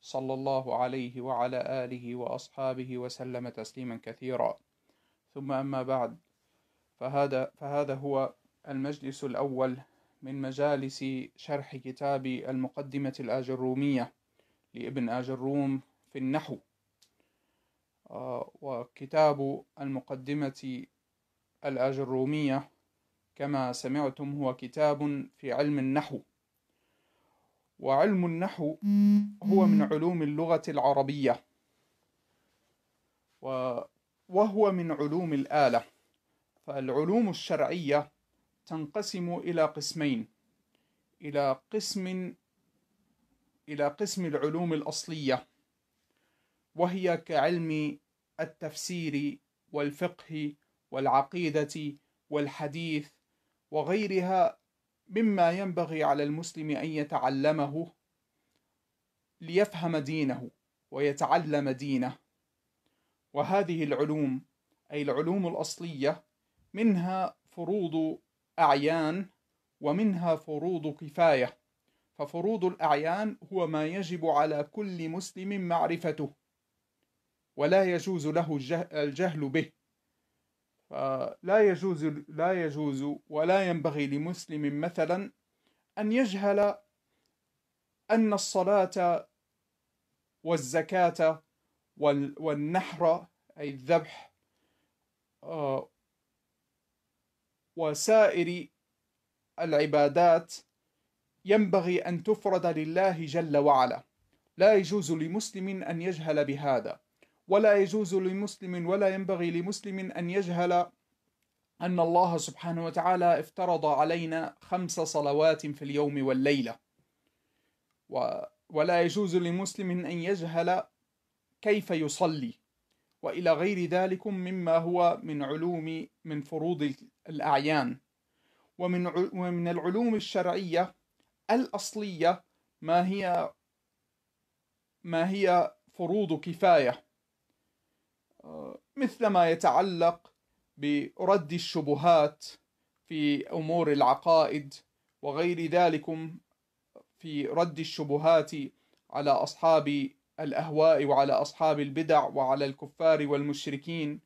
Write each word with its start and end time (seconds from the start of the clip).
صلى 0.00 0.34
الله 0.34 0.76
عليه 0.76 1.20
وعلى 1.20 1.84
آله 1.84 2.14
وأصحابه 2.16 2.98
وسلم 2.98 3.48
تسليما 3.48 4.00
كثيرا. 4.02 4.58
ثم 5.34 5.52
أما 5.52 5.82
بعد 5.82 6.16
فهذا 7.00 7.50
فهذا 7.60 7.94
هو 7.94 8.34
المجلس 8.68 9.24
الأول 9.24 9.76
من 10.22 10.40
مجالس 10.40 11.04
شرح 11.36 11.76
كتاب 11.76 12.26
المقدمة 12.26 13.16
الآجرومية 13.20 14.12
لابن 14.74 15.08
آجروم 15.08 15.80
في 16.12 16.18
النحو. 16.18 16.56
وكتاب 18.62 19.64
المقدمة 19.80 20.84
الآجرومية 21.64 22.70
كما 23.36 23.72
سمعتم 23.72 24.42
هو 24.42 24.54
كتاب 24.54 25.26
في 25.36 25.52
علم 25.52 25.78
النحو. 25.78 26.20
وعلم 27.80 28.26
النحو 28.26 28.76
هو 29.42 29.66
من 29.66 29.82
علوم 29.82 30.22
اللغة 30.22 30.62
العربية. 30.68 31.44
وهو 34.28 34.72
من 34.72 34.92
علوم 34.92 35.32
الآلة. 35.32 35.84
فالعلوم 36.66 37.28
الشرعية 37.28 38.12
تنقسم 38.66 39.34
إلى 39.34 39.64
قسمين. 39.64 40.28
إلى 41.22 41.60
قسم 41.72 42.34
إلى 43.68 43.88
قسم 43.88 44.26
العلوم 44.26 44.72
الأصلية. 44.72 45.48
وهي 46.74 47.16
كعلم 47.16 47.98
التفسير 48.40 49.38
والفقه 49.72 50.54
والعقيدة 50.90 51.96
والحديث 52.30 53.08
وغيرها 53.70 54.59
مما 55.10 55.50
ينبغي 55.50 56.04
على 56.04 56.22
المسلم 56.22 56.70
أن 56.70 56.86
يتعلمه 56.86 57.92
ليفهم 59.40 59.96
دينه 59.96 60.50
ويتعلم 60.90 61.70
دينه. 61.70 62.18
وهذه 63.34 63.84
العلوم 63.84 64.44
أي 64.92 65.02
العلوم 65.02 65.46
الأصلية 65.46 66.24
منها 66.74 67.36
فروض 67.50 68.18
أعيان 68.58 69.30
ومنها 69.80 70.36
فروض 70.36 70.94
كفاية. 70.96 71.58
ففروض 72.18 72.64
الأعيان 72.64 73.38
هو 73.52 73.66
ما 73.66 73.86
يجب 73.86 74.26
على 74.26 74.64
كل 74.64 75.08
مسلم 75.08 75.68
معرفته 75.68 76.34
ولا 77.56 77.84
يجوز 77.94 78.26
له 78.26 78.58
الجهل 78.92 79.48
به. 79.48 79.72
فلا 80.90 81.68
يجوز 81.68 82.04
لا 82.28 82.64
يجوز 82.64 83.04
ولا 83.28 83.68
ينبغي 83.68 84.06
لمسلم 84.06 84.80
مثلا 84.80 85.32
أن 85.98 86.12
يجهل 86.12 86.74
أن 88.10 88.32
الصلاة 88.32 89.28
والزكاة 90.42 91.42
والنحر 92.36 93.26
أي 93.58 93.70
الذبح 93.70 94.34
وسائر 97.76 98.68
العبادات 99.60 100.54
ينبغي 101.44 101.98
أن 101.98 102.22
تفرد 102.22 102.66
لله 102.66 103.26
جل 103.26 103.56
وعلا. 103.56 104.04
لا 104.56 104.74
يجوز 104.74 105.12
لمسلم 105.12 105.82
أن 105.82 106.02
يجهل 106.02 106.44
بهذا. 106.44 107.00
ولا 107.50 107.76
يجوز 107.76 108.14
لمسلم 108.14 108.86
ولا 108.86 109.08
ينبغي 109.14 109.50
لمسلم 109.50 109.98
أن 110.12 110.30
يجهل 110.30 110.72
أن 111.80 112.00
الله 112.00 112.38
سبحانه 112.38 112.84
وتعالى 112.84 113.40
افترض 113.40 113.86
علينا 113.86 114.56
خمس 114.60 115.00
صلوات 115.00 115.66
في 115.66 115.82
اليوم 115.82 116.26
والليلة. 116.26 116.78
ولا 118.68 119.02
يجوز 119.02 119.36
لمسلم 119.36 119.90
أن 119.90 120.18
يجهل 120.18 120.82
كيف 121.62 121.90
يصلي. 121.90 122.54
وإلى 123.22 123.52
غير 123.52 123.88
ذلك 123.88 124.26
مما 124.26 124.76
هو 124.76 125.20
من 125.22 125.42
علوم 125.42 126.06
من 126.24 126.42
فروض 126.42 126.94
الأعيان. 127.28 128.00
ومن 128.78 129.06
ومن 129.32 129.68
العلوم 129.68 130.14
الشرعية 130.14 130.94
الأصلية 131.50 132.44
ما 132.82 133.08
هي 133.08 133.52
ما 135.04 135.30
هي 135.30 135.74
فروض 135.92 136.40
كفاية. 136.40 137.09
مثل 138.96 139.26
ما 139.26 139.50
يتعلق 139.50 140.32
برد 140.76 141.52
الشبهات 141.52 142.46
في 143.06 143.48
أمور 143.48 143.92
العقائد 143.92 144.74
وغير 145.22 145.66
ذلك 145.66 146.06
في 147.18 147.46
رد 147.46 147.78
الشبهات 147.78 148.50
على 149.10 149.30
أصحاب 149.30 150.10
الأهواء 150.40 151.04
وعلى 151.04 151.32
أصحاب 151.32 151.80
البدع 151.80 152.24
وعلى 152.24 152.64
الكفار 152.64 153.26
والمشركين 153.26 154.20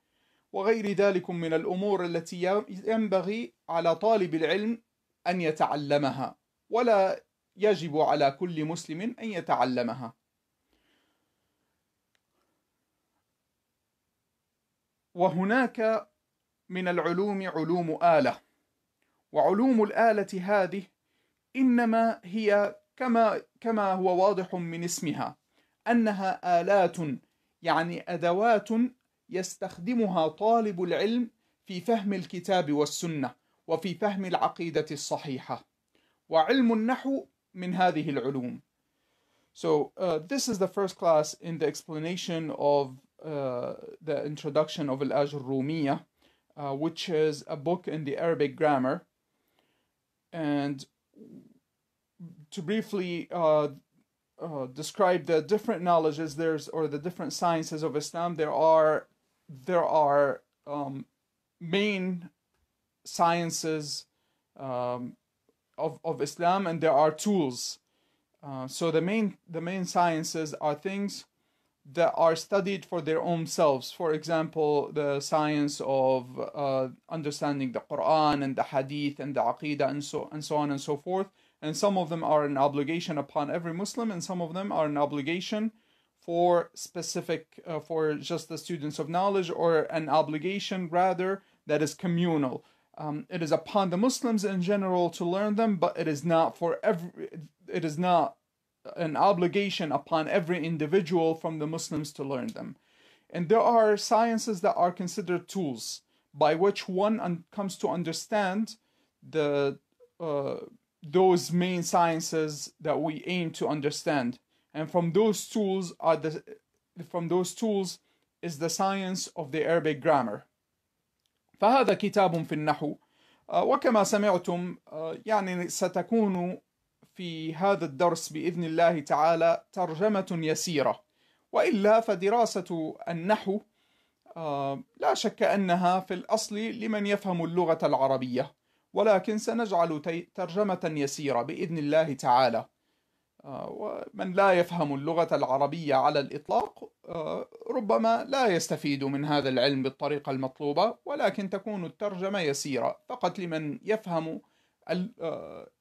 وغير 0.52 0.92
ذلك 0.92 1.30
من 1.30 1.54
الأمور 1.54 2.04
التي 2.04 2.62
ينبغي 2.68 3.52
على 3.68 3.96
طالب 3.96 4.34
العلم 4.34 4.82
أن 5.26 5.40
يتعلمها 5.40 6.36
ولا 6.70 7.24
يجب 7.56 7.98
على 7.98 8.30
كل 8.30 8.64
مسلم 8.64 9.00
أن 9.00 9.24
يتعلمها. 9.24 10.14
وهناك 15.14 16.08
من 16.68 16.88
العلوم 16.88 17.48
علوم 17.48 17.98
آلة. 18.02 18.40
وعلوم 19.32 19.82
الآلة 19.82 20.40
هذه 20.42 20.82
إنما 21.56 22.20
هي 22.24 22.76
كما 22.96 23.42
كما 23.60 23.92
هو 23.92 24.24
واضح 24.24 24.54
من 24.54 24.84
اسمها 24.84 25.36
أنها 25.86 26.60
آلات 26.60 26.96
يعني 27.62 28.04
أدوات 28.08 28.68
يستخدمها 29.30 30.28
طالب 30.28 30.82
العلم 30.82 31.30
في 31.66 31.80
فهم 31.80 32.12
الكتاب 32.12 32.72
والسنة 32.72 33.34
وفي 33.66 33.94
فهم 33.94 34.24
العقيدة 34.24 34.86
الصحيحة. 34.90 35.64
وعلم 36.28 36.72
النحو 36.72 37.26
من 37.54 37.74
هذه 37.74 38.10
العلوم. 38.10 38.60
So 39.54 39.92
uh, 39.96 40.18
this 40.18 40.48
is 40.48 40.58
the 40.58 40.68
first 40.68 40.96
class 40.96 41.34
in 41.34 41.58
the 41.58 41.66
explanation 41.66 42.50
of 42.58 42.98
the 43.24 44.22
introduction 44.24 44.88
of 44.88 45.00
Al-Ajr 45.02 45.42
Rumiya, 45.42 46.04
uh, 46.56 46.74
which 46.74 47.08
is 47.08 47.44
a 47.46 47.56
book 47.56 47.88
in 47.88 48.04
the 48.04 48.18
Arabic 48.18 48.54
grammar. 48.56 49.04
And 50.32 50.84
to 52.50 52.62
briefly 52.62 53.28
uh, 53.30 53.68
describe 54.72 55.26
the 55.26 55.40
different 55.40 55.82
knowledges 55.82 56.36
there's 56.36 56.68
or 56.68 56.86
the 56.88 56.98
different 56.98 57.32
sciences 57.32 57.82
of 57.82 57.96
Islam, 57.96 58.34
there 58.34 58.52
are 58.52 59.06
there 59.48 59.84
are 59.84 60.42
um, 60.66 61.06
main 61.60 62.30
sciences 63.04 64.06
um, 64.58 65.16
of, 65.76 65.98
of 66.04 66.22
Islam 66.22 66.66
and 66.66 66.80
there 66.80 66.92
are 66.92 67.10
tools. 67.10 67.78
so 68.66 68.90
the 68.90 69.00
main 69.00 69.38
the 69.48 69.60
main 69.60 69.84
sciences 69.84 70.54
are 70.60 70.74
things 70.74 71.24
that 71.92 72.12
are 72.16 72.34
studied 72.34 72.84
for 72.84 73.00
their 73.00 73.20
own 73.20 73.46
selves. 73.46 73.92
For 73.92 74.12
example, 74.12 74.90
the 74.92 75.20
science 75.20 75.80
of 75.84 76.26
uh, 76.54 76.88
understanding 77.08 77.72
the 77.72 77.80
Quran 77.80 78.42
and 78.42 78.56
the 78.56 78.62
Hadith 78.62 79.20
and 79.20 79.34
the 79.34 79.42
Aqidah 79.42 79.88
and 79.88 80.02
so 80.02 80.28
and 80.32 80.44
so 80.44 80.56
on 80.56 80.70
and 80.70 80.80
so 80.80 80.96
forth. 80.96 81.28
And 81.60 81.76
some 81.76 81.96
of 81.96 82.08
them 82.08 82.24
are 82.24 82.44
an 82.44 82.58
obligation 82.58 83.18
upon 83.18 83.50
every 83.50 83.74
Muslim, 83.74 84.10
and 84.10 84.22
some 84.22 84.40
of 84.42 84.54
them 84.54 84.72
are 84.72 84.86
an 84.86 84.96
obligation 84.96 85.72
for 86.20 86.70
specific 86.74 87.60
uh, 87.66 87.80
for 87.80 88.14
just 88.14 88.48
the 88.48 88.58
students 88.58 88.98
of 88.98 89.08
knowledge, 89.08 89.50
or 89.50 89.82
an 89.84 90.08
obligation 90.08 90.88
rather 90.88 91.42
that 91.66 91.82
is 91.82 91.94
communal. 91.94 92.64
Um, 92.96 93.26
it 93.28 93.42
is 93.42 93.52
upon 93.52 93.90
the 93.90 93.96
Muslims 93.96 94.44
in 94.44 94.62
general 94.62 95.10
to 95.10 95.24
learn 95.24 95.56
them, 95.56 95.76
but 95.76 95.98
it 95.98 96.08
is 96.08 96.24
not 96.24 96.56
for 96.56 96.78
every. 96.82 97.28
It 97.68 97.84
is 97.84 97.98
not 97.98 98.36
an 98.95 99.15
obligation 99.15 99.91
upon 99.91 100.27
every 100.27 100.65
individual 100.65 101.35
from 101.35 101.59
the 101.59 101.67
Muslims 101.67 102.11
to 102.13 102.23
learn 102.23 102.47
them. 102.47 102.75
And 103.29 103.49
there 103.49 103.61
are 103.61 103.97
sciences 103.97 104.61
that 104.61 104.75
are 104.75 104.91
considered 104.91 105.47
tools 105.47 106.01
by 106.33 106.55
which 106.55 106.87
one 106.87 107.19
un- 107.19 107.43
comes 107.51 107.75
to 107.77 107.87
understand 107.89 108.75
the 109.27 109.77
uh, 110.19 110.57
those 111.03 111.51
main 111.51 111.83
sciences 111.83 112.73
that 112.81 113.01
we 113.01 113.23
aim 113.25 113.51
to 113.51 113.67
understand. 113.67 114.39
And 114.73 114.89
from 114.91 115.13
those 115.13 115.47
tools 115.47 115.93
are 115.99 116.17
the 116.17 116.43
from 117.09 117.27
those 117.27 117.53
tools 117.53 117.99
is 118.41 118.59
the 118.59 118.69
science 118.69 119.27
of 119.35 119.51
the 119.51 119.63
Arabic 119.65 120.01
grammar 120.01 120.45
فهذا 121.61 121.93
كتاب 121.93 122.45
في 122.45 122.55
النحو 122.55 122.95
وكما 123.49 124.03
سمعتم 124.03 124.75
يعني 125.25 125.69
ستكون 125.69 126.57
في 127.14 127.54
هذا 127.54 127.84
الدرس 127.84 128.28
بإذن 128.28 128.64
الله 128.64 129.00
تعالى 129.00 129.64
ترجمة 129.72 130.26
يسيرة. 130.30 131.00
وإلا 131.52 132.00
فدراسة 132.00 132.96
النحو 133.08 133.60
لا 134.96 135.14
شك 135.14 135.42
أنها 135.42 136.00
في 136.00 136.14
الأصل 136.14 136.56
لمن 136.56 137.06
يفهم 137.06 137.44
اللغة 137.44 137.78
العربية. 137.82 138.54
ولكن 138.92 139.38
سنجعل 139.38 140.02
ترجمة 140.34 140.92
يسيرة 140.96 141.42
بإذن 141.42 141.78
الله 141.78 142.12
تعالى. 142.12 142.64
ومن 143.46 144.32
لا 144.32 144.52
يفهم 144.52 144.94
اللغة 144.94 145.36
العربية 145.36 145.94
على 145.94 146.20
الإطلاق 146.20 146.90
ربما 147.70 148.24
لا 148.28 148.46
يستفيد 148.46 149.04
من 149.04 149.24
هذا 149.24 149.48
العلم 149.48 149.82
بالطريقة 149.82 150.30
المطلوبة 150.30 150.94
ولكن 151.04 151.50
تكون 151.50 151.84
الترجمة 151.84 152.40
يسيرة 152.40 153.00
فقط 153.08 153.38
لمن 153.38 153.78
يفهم 153.82 154.40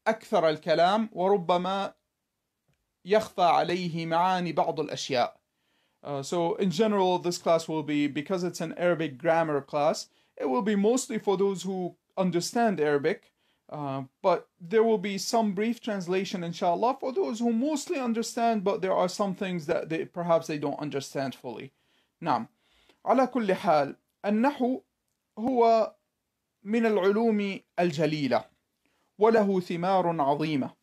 أكثر 0.07 0.49
الكلام 0.49 1.09
وربما 1.11 1.93
يخفى 3.05 3.41
عليه 3.41 4.05
معاني 4.05 4.53
بعض 4.53 4.79
الأشياء. 4.79 5.33
Uh, 6.03 6.21
so 6.21 6.55
in 6.55 6.69
general, 6.69 7.17
this 7.17 7.37
class 7.37 7.67
will 7.67 7.83
be, 7.83 8.07
because 8.07 8.43
it's 8.43 8.59
an 8.61 8.73
Arabic 8.77 9.17
grammar 9.17 9.61
class, 9.61 10.07
it 10.35 10.49
will 10.49 10.61
be 10.61 10.75
mostly 10.75 11.17
for 11.17 11.37
those 11.37 11.63
who 11.63 11.95
understand 12.17 12.81
Arabic, 12.81 13.31
uh, 13.69 14.03
but 14.21 14.49
there 14.59 14.83
will 14.83 14.97
be 14.97 15.17
some 15.17 15.53
brief 15.53 15.79
translation, 15.79 16.43
inshallah, 16.43 16.97
for 16.99 17.13
those 17.13 17.39
who 17.39 17.53
mostly 17.53 17.99
understand, 17.99 18.63
but 18.63 18.81
there 18.81 18.93
are 18.93 19.07
some 19.07 19.33
things 19.33 19.65
that 19.65 19.89
they, 19.89 20.03
perhaps 20.05 20.47
they 20.47 20.57
don't 20.57 20.79
understand 20.79 21.33
fully. 21.35 21.71
نعم. 22.21 22.47
على 23.05 23.27
كل 23.27 23.53
حال, 23.53 23.95
النحو 24.25 24.81
هو 25.39 25.93
من 26.63 26.85
العلوم 26.85 27.59
الجليلة. 27.79 28.52
وله 29.19 29.59
ثمار 29.59 30.21
عظيمة. 30.21 30.73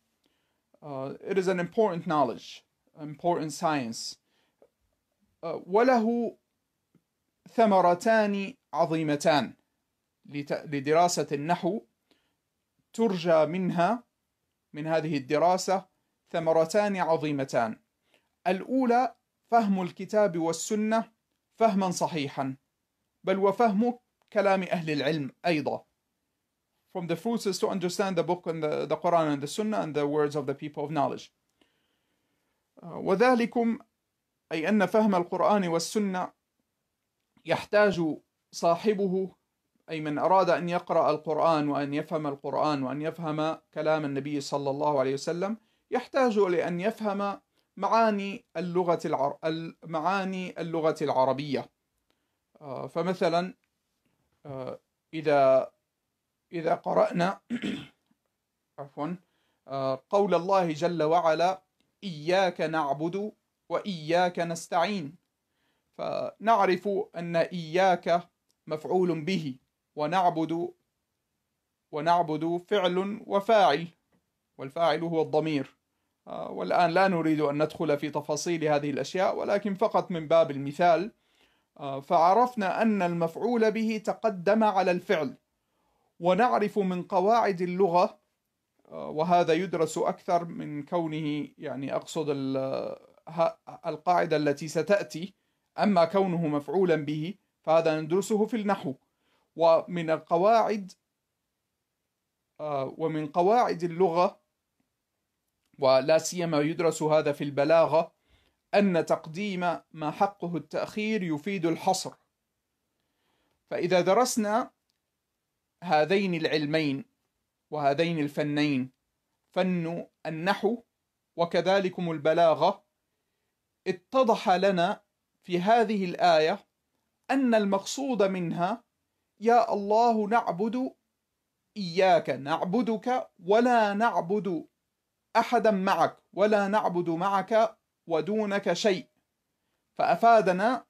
Uh, 0.81 1.13
it 1.21 1.37
is 1.37 1.47
an 1.47 1.59
important 1.59 2.07
knowledge, 2.07 2.63
important 2.99 3.53
science. 3.53 4.17
Uh, 5.43 5.59
وله 5.67 6.37
ثمرتان 7.49 8.53
عظيمتان 8.73 9.53
لدراسة 10.25 11.27
النحو 11.31 11.81
ترجى 12.93 13.45
منها 13.45 14.03
من 14.73 14.87
هذه 14.87 15.17
الدراسة 15.17 15.85
ثمرتان 16.31 16.97
عظيمتان. 16.97 17.79
الأولى 18.47 19.15
فهم 19.51 19.81
الكتاب 19.81 20.37
والسنة 20.37 21.11
فهما 21.55 21.91
صحيحا 21.91 22.57
بل 23.23 23.37
وفهم 23.37 23.99
كلام 24.33 24.63
أهل 24.63 24.91
العلم 24.91 25.31
أيضا. 25.45 25.85
From 26.93 27.07
the 27.07 27.15
fruits 27.15 27.45
is 27.45 27.57
to 27.59 27.67
understand 27.67 28.15
the 28.15 28.23
book 28.23 28.47
and 28.47 28.61
the, 28.63 28.85
the 28.85 28.97
Quran 28.97 29.33
and 29.33 29.41
the 29.41 29.47
Sunnah 29.47 29.81
and 29.81 29.95
the 29.95 30.07
words 30.07 30.35
of 30.35 30.45
the 30.45 30.55
people 30.55 30.83
of 30.85 30.91
knowledge. 30.91 31.31
وذلكم 32.83 33.79
أي 34.51 34.69
أن 34.69 34.85
فهم 34.85 35.15
القرآن 35.15 35.67
والسنة 35.67 36.31
يحتاج 37.45 38.17
صاحبه 38.51 39.35
أي 39.89 40.01
من 40.01 40.17
أراد 40.17 40.49
أن 40.49 40.69
يقرأ 40.69 41.11
القرآن 41.11 41.69
وأن 41.69 41.93
يفهم 41.93 42.27
القرآن 42.27 42.83
وأن 42.83 43.01
يفهم 43.01 43.57
كلام 43.73 44.05
النبي 44.05 44.41
صلى 44.41 44.69
الله 44.69 44.99
عليه 44.99 45.13
وسلم 45.13 45.57
يحتاج 45.91 46.39
لأن 46.39 46.79
يفهم 46.79 47.39
معاني 47.77 48.45
اللغة 48.57 48.99
العر... 49.05 49.37
معاني 49.83 50.61
اللغة 50.61 50.95
العربية 51.01 51.69
فمثلا 52.89 53.53
إذا 55.13 55.71
إذا 56.53 56.75
قرأنا 56.75 57.39
عفوا 58.79 59.15
قول 60.09 60.35
الله 60.35 60.71
جل 60.71 61.03
وعلا 61.03 61.63
إياك 62.03 62.61
نعبد 62.61 63.31
وإياك 63.69 64.39
نستعين. 64.39 65.15
فنعرف 65.97 66.89
أن 67.15 67.35
إياك 67.35 68.29
مفعول 68.67 69.21
به 69.21 69.55
ونعبد 69.95 70.73
ونعبد 71.91 72.63
فعل 72.67 73.21
وفاعل 73.27 73.87
والفاعل 74.57 75.03
هو 75.03 75.21
الضمير. 75.21 75.75
والآن 76.27 76.91
لا 76.91 77.07
نريد 77.07 77.41
أن 77.41 77.63
ندخل 77.63 77.97
في 77.97 78.09
تفاصيل 78.09 78.65
هذه 78.65 78.89
الأشياء 78.89 79.37
ولكن 79.37 79.75
فقط 79.75 80.11
من 80.11 80.27
باب 80.27 80.51
المثال. 80.51 81.11
فعرفنا 82.03 82.81
أن 82.81 83.01
المفعول 83.01 83.71
به 83.71 84.01
تقدم 84.05 84.63
على 84.63 84.91
الفعل. 84.91 85.37
ونعرف 86.21 86.79
من 86.79 87.03
قواعد 87.03 87.61
اللغة 87.61 88.19
وهذا 88.91 89.53
يدرس 89.53 89.97
أكثر 89.97 90.45
من 90.45 90.83
كونه 90.83 91.47
يعني 91.57 91.95
أقصد 91.95 92.27
القاعدة 93.85 94.37
التي 94.37 94.67
ستأتي 94.67 95.33
أما 95.79 96.05
كونه 96.05 96.47
مفعولا 96.47 96.95
به 96.95 97.35
فهذا 97.61 98.01
ندرسه 98.01 98.45
في 98.45 98.57
النحو. 98.57 98.93
ومن 99.55 100.09
القواعد 100.09 100.91
ومن 102.97 103.27
قواعد 103.27 103.83
اللغة 103.83 104.39
ولا 105.79 106.17
سيما 106.17 106.59
يدرس 106.59 107.03
هذا 107.03 107.31
في 107.31 107.43
البلاغة 107.43 108.11
أن 108.73 109.05
تقديم 109.05 109.59
ما 109.91 110.11
حقه 110.11 110.57
التأخير 110.57 111.23
يفيد 111.23 111.65
الحصر. 111.65 112.13
فإذا 113.69 114.01
درسنا 114.01 114.71
هذين 115.83 116.33
العلمين 116.33 117.05
وهذين 117.71 118.19
الفنين 118.19 118.91
فن 119.53 120.07
النحو 120.25 120.83
وكذلكم 121.37 122.11
البلاغة 122.11 122.85
اتضح 123.87 124.49
لنا 124.49 125.03
في 125.43 125.59
هذه 125.59 126.05
الآية 126.05 126.67
أن 127.31 127.55
المقصود 127.55 128.23
منها 128.23 128.83
يا 129.39 129.73
الله 129.73 130.27
نعبد 130.27 130.95
إياك 131.77 132.29
نعبدك 132.29 133.31
ولا 133.39 133.93
نعبد 133.93 134.67
أحدا 135.35 135.71
معك 135.71 136.17
ولا 136.33 136.67
نعبد 136.67 137.09
معك 137.09 137.77
ودونك 138.07 138.73
شيء. 138.73 139.09
فأفادنا 139.97 140.85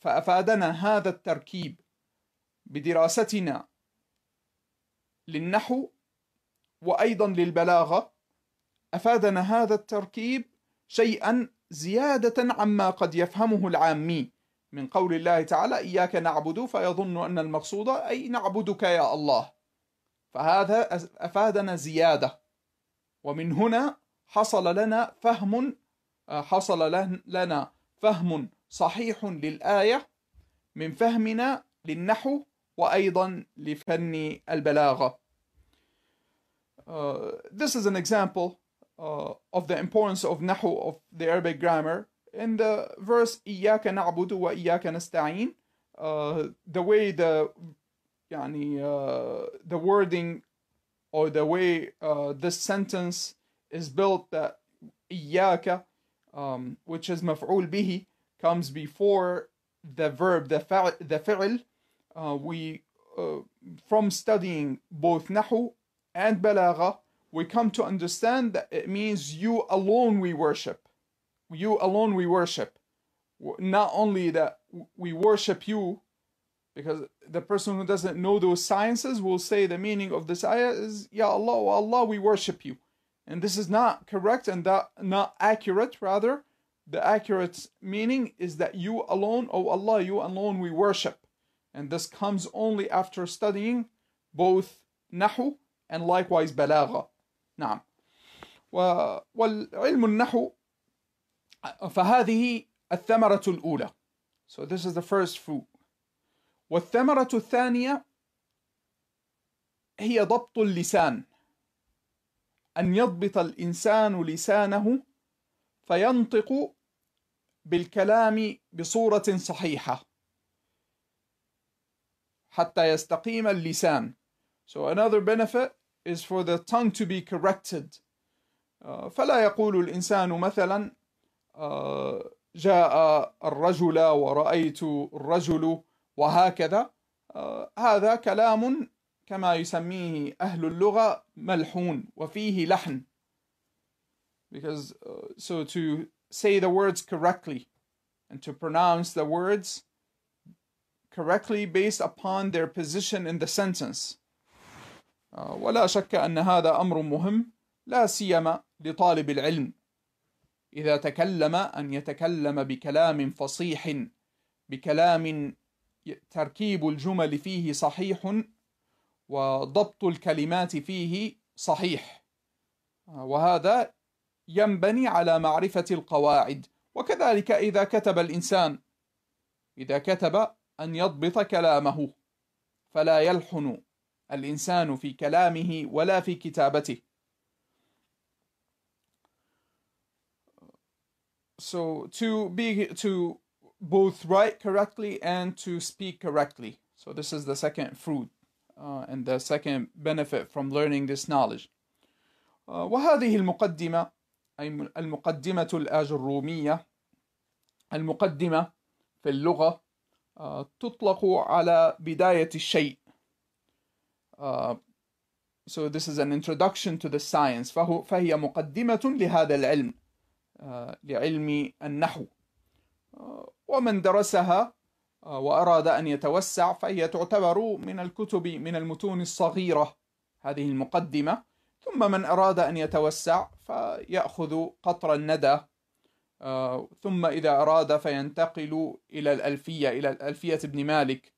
فأفادنا 0.00 0.70
هذا 0.70 1.08
التركيب 1.08 1.80
بدراستنا 2.66 3.68
للنحو 5.28 5.88
وأيضا 6.84 7.26
للبلاغة 7.26 8.12
أفادنا 8.94 9.40
هذا 9.40 9.74
التركيب 9.74 10.44
شيئا 10.88 11.48
زيادة 11.70 12.54
عما 12.54 12.90
قد 12.90 13.14
يفهمه 13.14 13.68
العامي. 13.68 14.32
من 14.72 14.86
قول 14.86 15.14
الله 15.14 15.42
تعالى 15.42 15.78
إياك 15.78 16.16
نعبد 16.16 16.64
فيظن 16.64 17.24
أن 17.24 17.38
المقصود 17.38 17.88
أي 17.88 18.28
نعبدك 18.28 18.82
يا 18.82 19.14
الله 19.14 19.52
فهذا 20.34 20.88
أفادنا 21.16 21.76
زيادة. 21.76 22.40
ومن 23.24 23.52
هنا 23.52 23.96
حصل 24.26 24.78
لنا 24.78 25.14
فهم 25.20 25.76
حصل 26.28 26.92
لنا 27.26 27.72
فهم 28.02 28.50
صحيح 28.68 29.24
للآية 29.24 30.08
من 30.76 30.94
فهمنا 30.94 31.64
للنحو 31.84 32.44
وأيضا 32.77 33.45
لفن 33.57 34.41
البلاغة. 34.49 35.17
Uh, 36.87 37.31
this 37.51 37.75
is 37.75 37.85
an 37.85 37.95
example 37.95 38.59
uh, 38.99 39.33
of 39.53 39.67
the 39.67 39.77
importance 39.77 40.23
of 40.23 40.39
nahu 40.39 40.81
of 40.81 40.99
the 41.11 41.29
Arabic 41.29 41.59
grammar. 41.59 42.07
In 42.33 42.57
the 42.57 42.89
verse 42.97 43.39
إياك 43.47 43.87
نعبد 43.87 44.31
وإياك 44.31 44.87
نستعين 44.87 45.53
uh, 45.97 46.49
the 46.65 46.81
way 46.81 47.11
the 47.11 47.49
يعني 48.31 48.79
uh, 48.81 49.47
the 49.65 49.77
wording 49.77 50.43
or 51.11 51.29
the 51.29 51.45
way 51.45 51.91
uh, 52.01 52.33
this 52.33 52.59
sentence 52.59 53.35
is 53.71 53.89
built 53.89 54.29
that 54.31 54.59
إياك 55.11 55.83
um, 56.33 56.77
which 56.85 57.09
is 57.09 57.21
مفعول 57.21 57.69
به 57.69 58.05
comes 58.39 58.69
before 58.69 59.49
the 59.83 60.09
verb 60.09 60.49
the 60.49 60.59
فعل, 60.59 60.93
the 60.99 61.19
فعل 61.19 61.63
uh, 62.16 62.36
we 62.40 62.82
uh, 63.18 63.38
from 63.88 64.10
studying 64.10 64.80
both 64.90 65.28
nahu 65.28 65.72
and 66.14 66.40
balagha 66.42 66.98
we 67.30 67.44
come 67.46 67.70
to 67.70 67.82
understand 67.82 68.52
that 68.52 68.68
it 68.70 68.88
means 68.88 69.34
you 69.34 69.64
alone 69.70 70.20
we 70.20 70.34
worship. 70.34 70.86
You 71.50 71.78
alone 71.80 72.14
we 72.14 72.26
worship. 72.26 72.78
Not 73.58 73.90
only 73.94 74.30
that 74.30 74.58
we 74.96 75.14
worship 75.14 75.66
you 75.66 76.02
because 76.74 77.02
the 77.28 77.40
person 77.40 77.76
who 77.76 77.86
doesn't 77.86 78.20
know 78.20 78.38
those 78.38 78.64
sciences 78.64 79.20
will 79.20 79.38
say 79.38 79.66
the 79.66 79.78
meaning 79.78 80.12
of 80.12 80.26
this 80.26 80.44
ayah 80.44 80.70
is 80.70 81.08
ya 81.10 81.30
allah 81.30 81.52
oh 81.52 81.68
allah 81.68 82.04
we 82.04 82.18
worship 82.18 82.64
you. 82.64 82.76
And 83.26 83.40
this 83.40 83.56
is 83.56 83.68
not 83.68 84.06
correct 84.06 84.48
and 84.48 84.64
that 84.64 84.90
not 85.00 85.34
accurate 85.40 85.96
rather. 86.00 86.44
The 86.86 87.04
accurate 87.04 87.66
meaning 87.80 88.32
is 88.38 88.56
that 88.56 88.74
you 88.74 89.04
alone, 89.08 89.48
O 89.52 89.68
Allah, 89.68 90.02
you 90.02 90.20
alone 90.20 90.58
we 90.58 90.70
worship. 90.70 91.21
And 91.74 91.90
this 91.90 92.06
comes 92.06 92.46
only 92.52 92.90
after 92.90 93.26
studying 93.26 93.86
both 94.34 94.80
نحو 95.12 95.56
and 95.90 96.06
likewise 96.06 96.50
بلاغة. 96.52 97.08
نعم. 97.58 97.80
والعلم 98.72 100.04
النحو 100.04 100.52
فهذه 101.90 102.66
الثمرة 102.92 103.42
الأولى. 103.48 103.90
So 104.46 104.64
this 104.66 104.84
is 104.84 104.94
the 104.94 105.02
first 105.02 105.38
fruit. 105.38 105.66
والثمرة 106.70 107.28
الثانية 107.34 108.04
هي 110.00 110.20
ضبط 110.20 110.58
اللسان. 110.58 111.24
أن 112.76 112.94
يضبط 112.96 113.38
الإنسان 113.38 114.22
لسانه 114.22 115.02
فينطق 115.86 116.74
بالكلام 117.64 118.58
بصورة 118.72 119.36
صحيحة 119.36 120.11
حتى 122.52 122.88
يستقيم 122.88 123.48
اللسان. 123.48 124.14
So 124.66 124.88
another 124.88 125.20
benefit 125.20 125.72
is 126.04 126.22
for 126.22 126.44
the 126.44 126.58
tongue 126.58 126.90
to 126.92 127.06
be 127.06 127.20
corrected. 127.22 127.98
Uh, 128.84 129.08
فلا 129.08 129.44
يقول 129.44 129.76
الإنسان 129.76 130.28
مثلا 130.40 130.92
uh, 131.54 132.22
جاء 132.56 133.34
الرجل 133.44 133.98
ورأيت 133.98 134.82
الرجل 135.12 135.82
وهكذا 136.16 136.90
uh, 137.34 137.68
هذا 137.78 138.14
كلام 138.16 138.90
كما 139.26 139.54
يسميه 139.54 140.36
أهل 140.40 140.64
اللغة 140.64 141.24
ملحون 141.36 142.04
وفيه 142.16 142.66
لحن 142.66 143.02
because 144.50 144.92
uh, 145.06 145.28
so 145.38 145.64
to 145.64 146.06
say 146.30 146.58
the 146.58 146.68
words 146.68 147.00
correctly 147.00 147.68
and 148.28 148.42
to 148.42 148.52
pronounce 148.52 149.12
the 149.14 149.24
words 149.24 149.84
correctly 151.14 151.66
based 151.66 152.00
upon 152.00 152.50
their 152.50 152.66
position 152.66 153.26
in 153.26 153.38
the 153.38 153.46
sentence. 153.46 154.18
Uh, 155.32 155.56
ولا 155.56 155.86
شك 155.86 156.14
أن 156.14 156.38
هذا 156.38 156.80
أمر 156.80 157.02
مهم 157.02 157.52
لا 157.86 158.06
سيما 158.06 158.62
لطالب 158.80 159.30
العلم. 159.30 159.72
إذا 160.76 160.96
تكلم 160.96 161.54
أن 161.54 161.94
يتكلم 161.94 162.64
بكلام 162.64 163.30
فصيح 163.30 164.04
بكلام 164.68 165.56
تركيب 166.30 166.88
الجمل 166.88 167.38
فيه 167.38 167.72
صحيح 167.72 168.42
وضبط 169.28 170.04
الكلمات 170.04 170.76
فيه 170.76 171.36
صحيح. 171.56 172.24
وهذا 173.06 173.92
ينبني 174.48 175.08
على 175.08 175.38
معرفة 175.38 175.84
القواعد. 175.90 176.66
وكذلك 176.94 177.50
إذا 177.50 177.84
كتب 177.84 178.18
الإنسان 178.18 178.78
إذا 179.78 179.98
كتب 179.98 180.48
أن 180.82 180.94
يضبط 180.94 181.38
كلامه 181.38 182.12
فلا 182.94 183.20
يلحن 183.20 183.82
الإنسان 184.32 184.96
في 184.96 185.12
كلامه 185.12 185.86
ولا 185.90 186.20
في 186.20 186.34
كتابته 186.34 186.96
So 191.58 192.08
to 192.10 192.48
be 192.48 192.86
to 192.86 193.38
both 193.80 194.24
write 194.24 194.58
correctly 194.60 195.22
and 195.22 195.56
to 195.58 195.78
speak 195.80 196.20
correctly. 196.20 196.80
So 196.96 197.12
this 197.12 197.32
is 197.32 197.44
the 197.44 197.54
second 197.54 197.96
fruit 197.96 198.28
uh, 198.76 199.04
and 199.08 199.24
the 199.26 199.38
second 199.38 199.88
benefit 199.94 200.50
from 200.50 200.70
learning 200.70 201.06
this 201.06 201.28
knowledge. 201.28 201.70
Uh, 202.68 202.88
وهذه 202.88 203.36
المقدمة 203.36 204.10
أي 204.60 204.88
المقدمة 204.96 205.68
الآجرومية 205.74 206.86
المقدمة 207.92 208.72
في 209.22 209.28
اللغة 209.28 209.70
uh, 209.70 209.81
تطلق 210.80 211.24
على 211.24 211.96
بداية 212.00 212.50
الشيء. 212.54 212.98
Uh, 214.38 214.74
so 215.66 215.88
this 215.88 216.08
is 216.08 216.18
an 216.18 216.32
introduction 216.32 216.98
to 216.98 217.08
the 217.08 217.18
science. 217.18 217.70
فهو 217.70 218.02
فهي 218.02 218.36
مقدمة 218.36 219.00
لهذا 219.04 219.54
العلم 219.54 219.94
uh, 220.60 220.94
لعلم 221.04 221.72
النحو. 221.82 222.26
uh, 223.16 223.50
ومن 223.68 224.02
درسها 224.02 224.72
وأراد 225.22 225.88
أن 225.88 226.06
يتوسع 226.06 226.72
فهي 226.72 227.08
تعتبر 227.08 227.76
من 227.76 228.00
الكتب 228.00 228.46
من 228.46 228.76
المتون 228.76 229.20
الصغيرة 229.20 229.96
هذه 230.40 230.70
المقدمة. 230.70 231.42
ثم 231.80 232.10
من 232.10 232.24
أراد 232.24 232.58
أن 232.58 232.76
يتوسع 232.76 233.48
فيأخذ 233.66 234.68
قطر 234.82 235.14
الندى. 235.14 235.58
ثم 237.02 237.26
إذا 237.26 237.50
أراد 237.50 237.96
فينتقل 237.96 238.94
إلى 239.12 239.32
الألفية 239.32 239.88
إلى 239.88 240.10
الألفية 240.10 240.58
ابن 240.64 240.84
مالك 240.84 241.32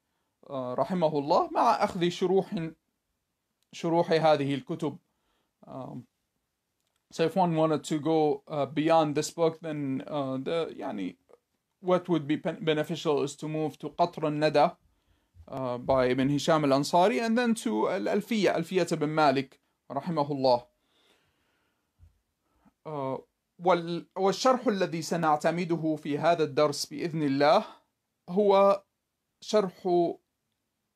رحمه 0.50 1.18
الله 1.18 1.50
مع 1.50 1.84
أخذ 1.84 2.08
شروح 2.08 2.68
شروح 3.73 4.12
هذه 4.12 4.54
الكتب. 4.54 4.99
So 7.11 7.25
if 7.25 7.37
one 7.37 7.54
wanted 7.54 7.84
to 7.84 7.99
go 8.00 8.42
uh, 8.49 8.66
beyond 8.66 9.14
this 9.14 9.30
book, 9.30 9.61
then 9.61 10.02
uh, 10.06 10.38
the 10.38 10.75
يعني 10.76 11.16
what 11.80 12.08
would 12.08 12.26
be 12.26 12.37
beneficial 12.37 13.23
is 13.23 13.37
to 13.37 13.46
move 13.46 13.78
to 13.78 13.88
قطر 13.88 14.28
الندى 14.28 14.70
uh, 15.49 15.78
by 15.78 16.06
Ibn 16.06 16.28
Hisham 16.28 16.64
al-Ansari 16.64 17.20
and 17.20 17.38
then 17.38 17.54
to 17.54 17.88
ألفية 17.88 18.96
بن 18.96 19.08
مالك 19.08 19.61
رحمه 19.92 20.30
الله. 20.30 20.64
uh, 22.87 23.18
والشرح 24.16 24.66
الذي 24.66 25.02
سنعتمده 25.02 25.97
في 25.97 26.18
هذا 26.18 26.44
الدرس 26.44 26.87
بإذن 26.87 27.23
الله 27.23 27.64
هو 28.28 28.83
شرح 29.40 29.88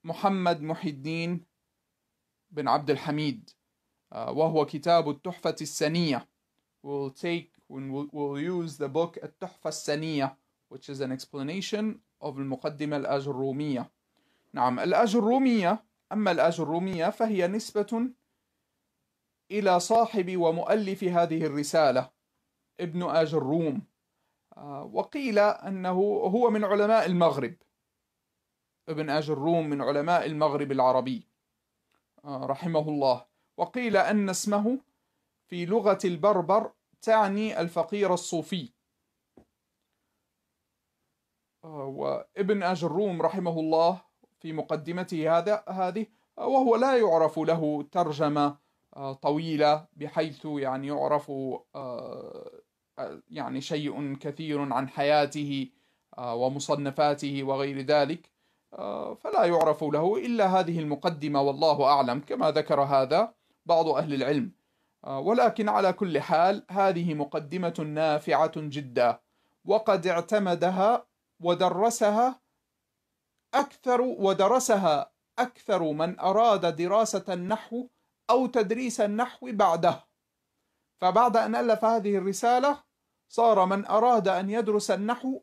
محمد 0.05 0.63
محي 0.63 0.89
الدين 0.89 1.45
بن 2.51 2.69
عبد 2.69 2.91
الحميد 2.91 3.51
uh, 4.15 4.17
وهو 4.17 4.67
كتاب 4.67 5.11
التحفة 5.11 5.57
السنية. 5.61 6.29
We'll 6.83 7.11
take 7.11 7.53
we'll 7.69 8.39
use 8.39 8.79
the 8.79 8.89
book 8.89 9.19
التحفة 9.25 9.69
السنية 9.69 10.37
which 10.71 10.89
is 10.89 11.01
an 11.01 11.13
explanation 11.13 12.01
of 12.21 12.37
المقدمة 12.37 12.97
الأجرومية. 12.97 13.91
نعم 14.53 14.81
الأجرومية 14.81 15.85
أما 16.13 16.31
الأجرومية 16.31 17.11
فهي 17.11 17.47
نسبة 17.47 18.11
إلى 19.51 19.81
صاحب 19.81 20.37
ومؤلف 20.37 21.05
هذه 21.05 21.47
الرسالة. 21.47 22.18
ابن 22.81 23.03
أجروم 23.03 23.83
وقيل 24.93 25.39
أنه 25.39 26.01
هو 26.35 26.51
من 26.51 26.65
علماء 26.65 27.07
المغرب. 27.07 27.55
ابن 28.89 29.11
أجروم 29.11 29.69
من 29.71 29.83
علماء 29.83 30.27
المغرب 30.27 30.73
العربي. 30.73 31.29
رحمه 32.25 32.89
الله. 32.89 33.27
وقيل 33.57 33.97
أن 33.97 34.29
اسمه 34.29 34.79
في 35.47 35.67
لغة 35.67 35.99
البربر 36.05 36.73
تعني 37.03 37.61
الفقير 37.61 38.15
الصوفي. 38.15 38.73
وابن 41.63 42.63
أجروم 42.63 43.23
رحمه 43.23 43.61
الله 43.61 44.03
في 44.41 44.53
مقدمته 44.53 45.39
هذا 45.39 45.65
هذه 45.69 46.07
وهو 46.37 46.77
لا 46.77 46.97
يعرف 46.97 47.39
له 47.39 47.83
ترجمة 47.83 48.59
طويلة 49.23 49.87
بحيث 49.93 50.45
يعني 50.45 50.87
يعرف 50.87 51.33
يعني 53.31 53.61
شيء 53.61 54.17
كثير 54.17 54.73
عن 54.73 54.89
حياته 54.89 55.69
ومصنفاته 56.19 57.43
وغير 57.43 57.81
ذلك. 57.81 58.31
فلا 59.21 59.45
يعرف 59.45 59.85
له 59.85 60.17
إلا 60.17 60.47
هذه 60.47 60.79
المقدمة 60.79 61.43
والله 61.43 61.85
أعلم 61.85 62.21
كما 62.21 62.51
ذكر 62.51 62.81
هذا 62.81 63.35
بعض 63.67 63.89
أهل 63.89 64.15
العلم. 64.15 64.53
ولكن 65.07 65.69
على 65.69 65.93
كل 65.93 66.21
حال 66.21 66.65
هذه 66.71 67.15
مقدمة 67.15 67.87
نافعة 67.95 68.53
جدا 68.57 69.21
وقد 69.65 70.07
اعتمدها 70.07 71.07
ودرسها 71.41 72.41
أكثر 73.55 74.01
ودرسها 74.01 75.13
أكثر 75.39 75.83
من 75.93 76.21
أراد 76.21 76.77
دراسة 76.77 77.25
النحو 77.29 77.89
أو 78.31 78.47
تدريس 78.47 79.01
النحو 79.01 79.49
بعده. 79.53 80.05
فبعد 81.01 81.37
أن 81.37 81.55
ألف 81.55 81.85
هذه 81.85 82.17
الرسالة 82.17 82.88
صار 83.29 83.67
من 83.67 83.87
أراد 83.87 84.29
أن 84.29 84.51
يدرس 84.51 84.91
النحو 84.91 85.41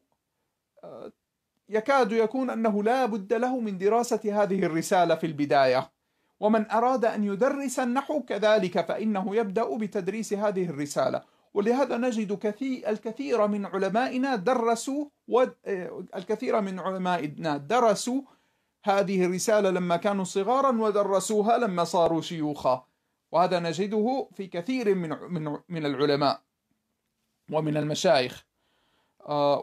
يكاد 1.69 2.11
يكون 2.11 2.49
أنه 2.49 2.83
لا 2.83 3.05
بد 3.05 3.33
له 3.33 3.59
من 3.59 3.77
دراسة 3.77 4.43
هذه 4.43 4.63
الرسالة 4.65 5.15
في 5.15 5.27
البداية. 5.27 5.91
ومن 6.39 6.71
أراد 6.71 7.05
أن 7.05 7.23
يدرس 7.23 7.79
النحو 7.79 8.23
كذلك 8.23 8.85
فإنه 8.87 9.35
يبدأ 9.35 9.77
بتدريس 9.77 10.33
هذه 10.33 10.69
الرسالة. 10.69 11.21
ولهذا 11.53 11.97
نجد 11.97 12.37
كثير 12.37 12.89
الكثير 12.89 13.47
من 13.47 13.65
علمائنا 13.65 14.35
درسوا 14.35 15.05
الكثير 16.15 16.61
من 16.61 16.79
علمائنا 16.79 17.57
درسوا 17.57 18.21
هذه 18.83 19.25
الرسالة 19.25 19.69
لما 19.69 19.97
كانوا 19.97 20.23
صغارا 20.23 20.81
ودرسوها 20.81 21.57
لما 21.57 21.83
صاروا 21.83 22.21
شيوخا. 22.21 22.85
وهذا 23.31 23.59
نجده 23.59 24.27
في 24.33 24.47
كثير 24.47 24.95
من 24.95 25.09
من 25.09 25.57
من 25.69 25.85
العلماء. 25.85 26.44
ومن 27.51 27.77
المشايخ. 27.77 28.45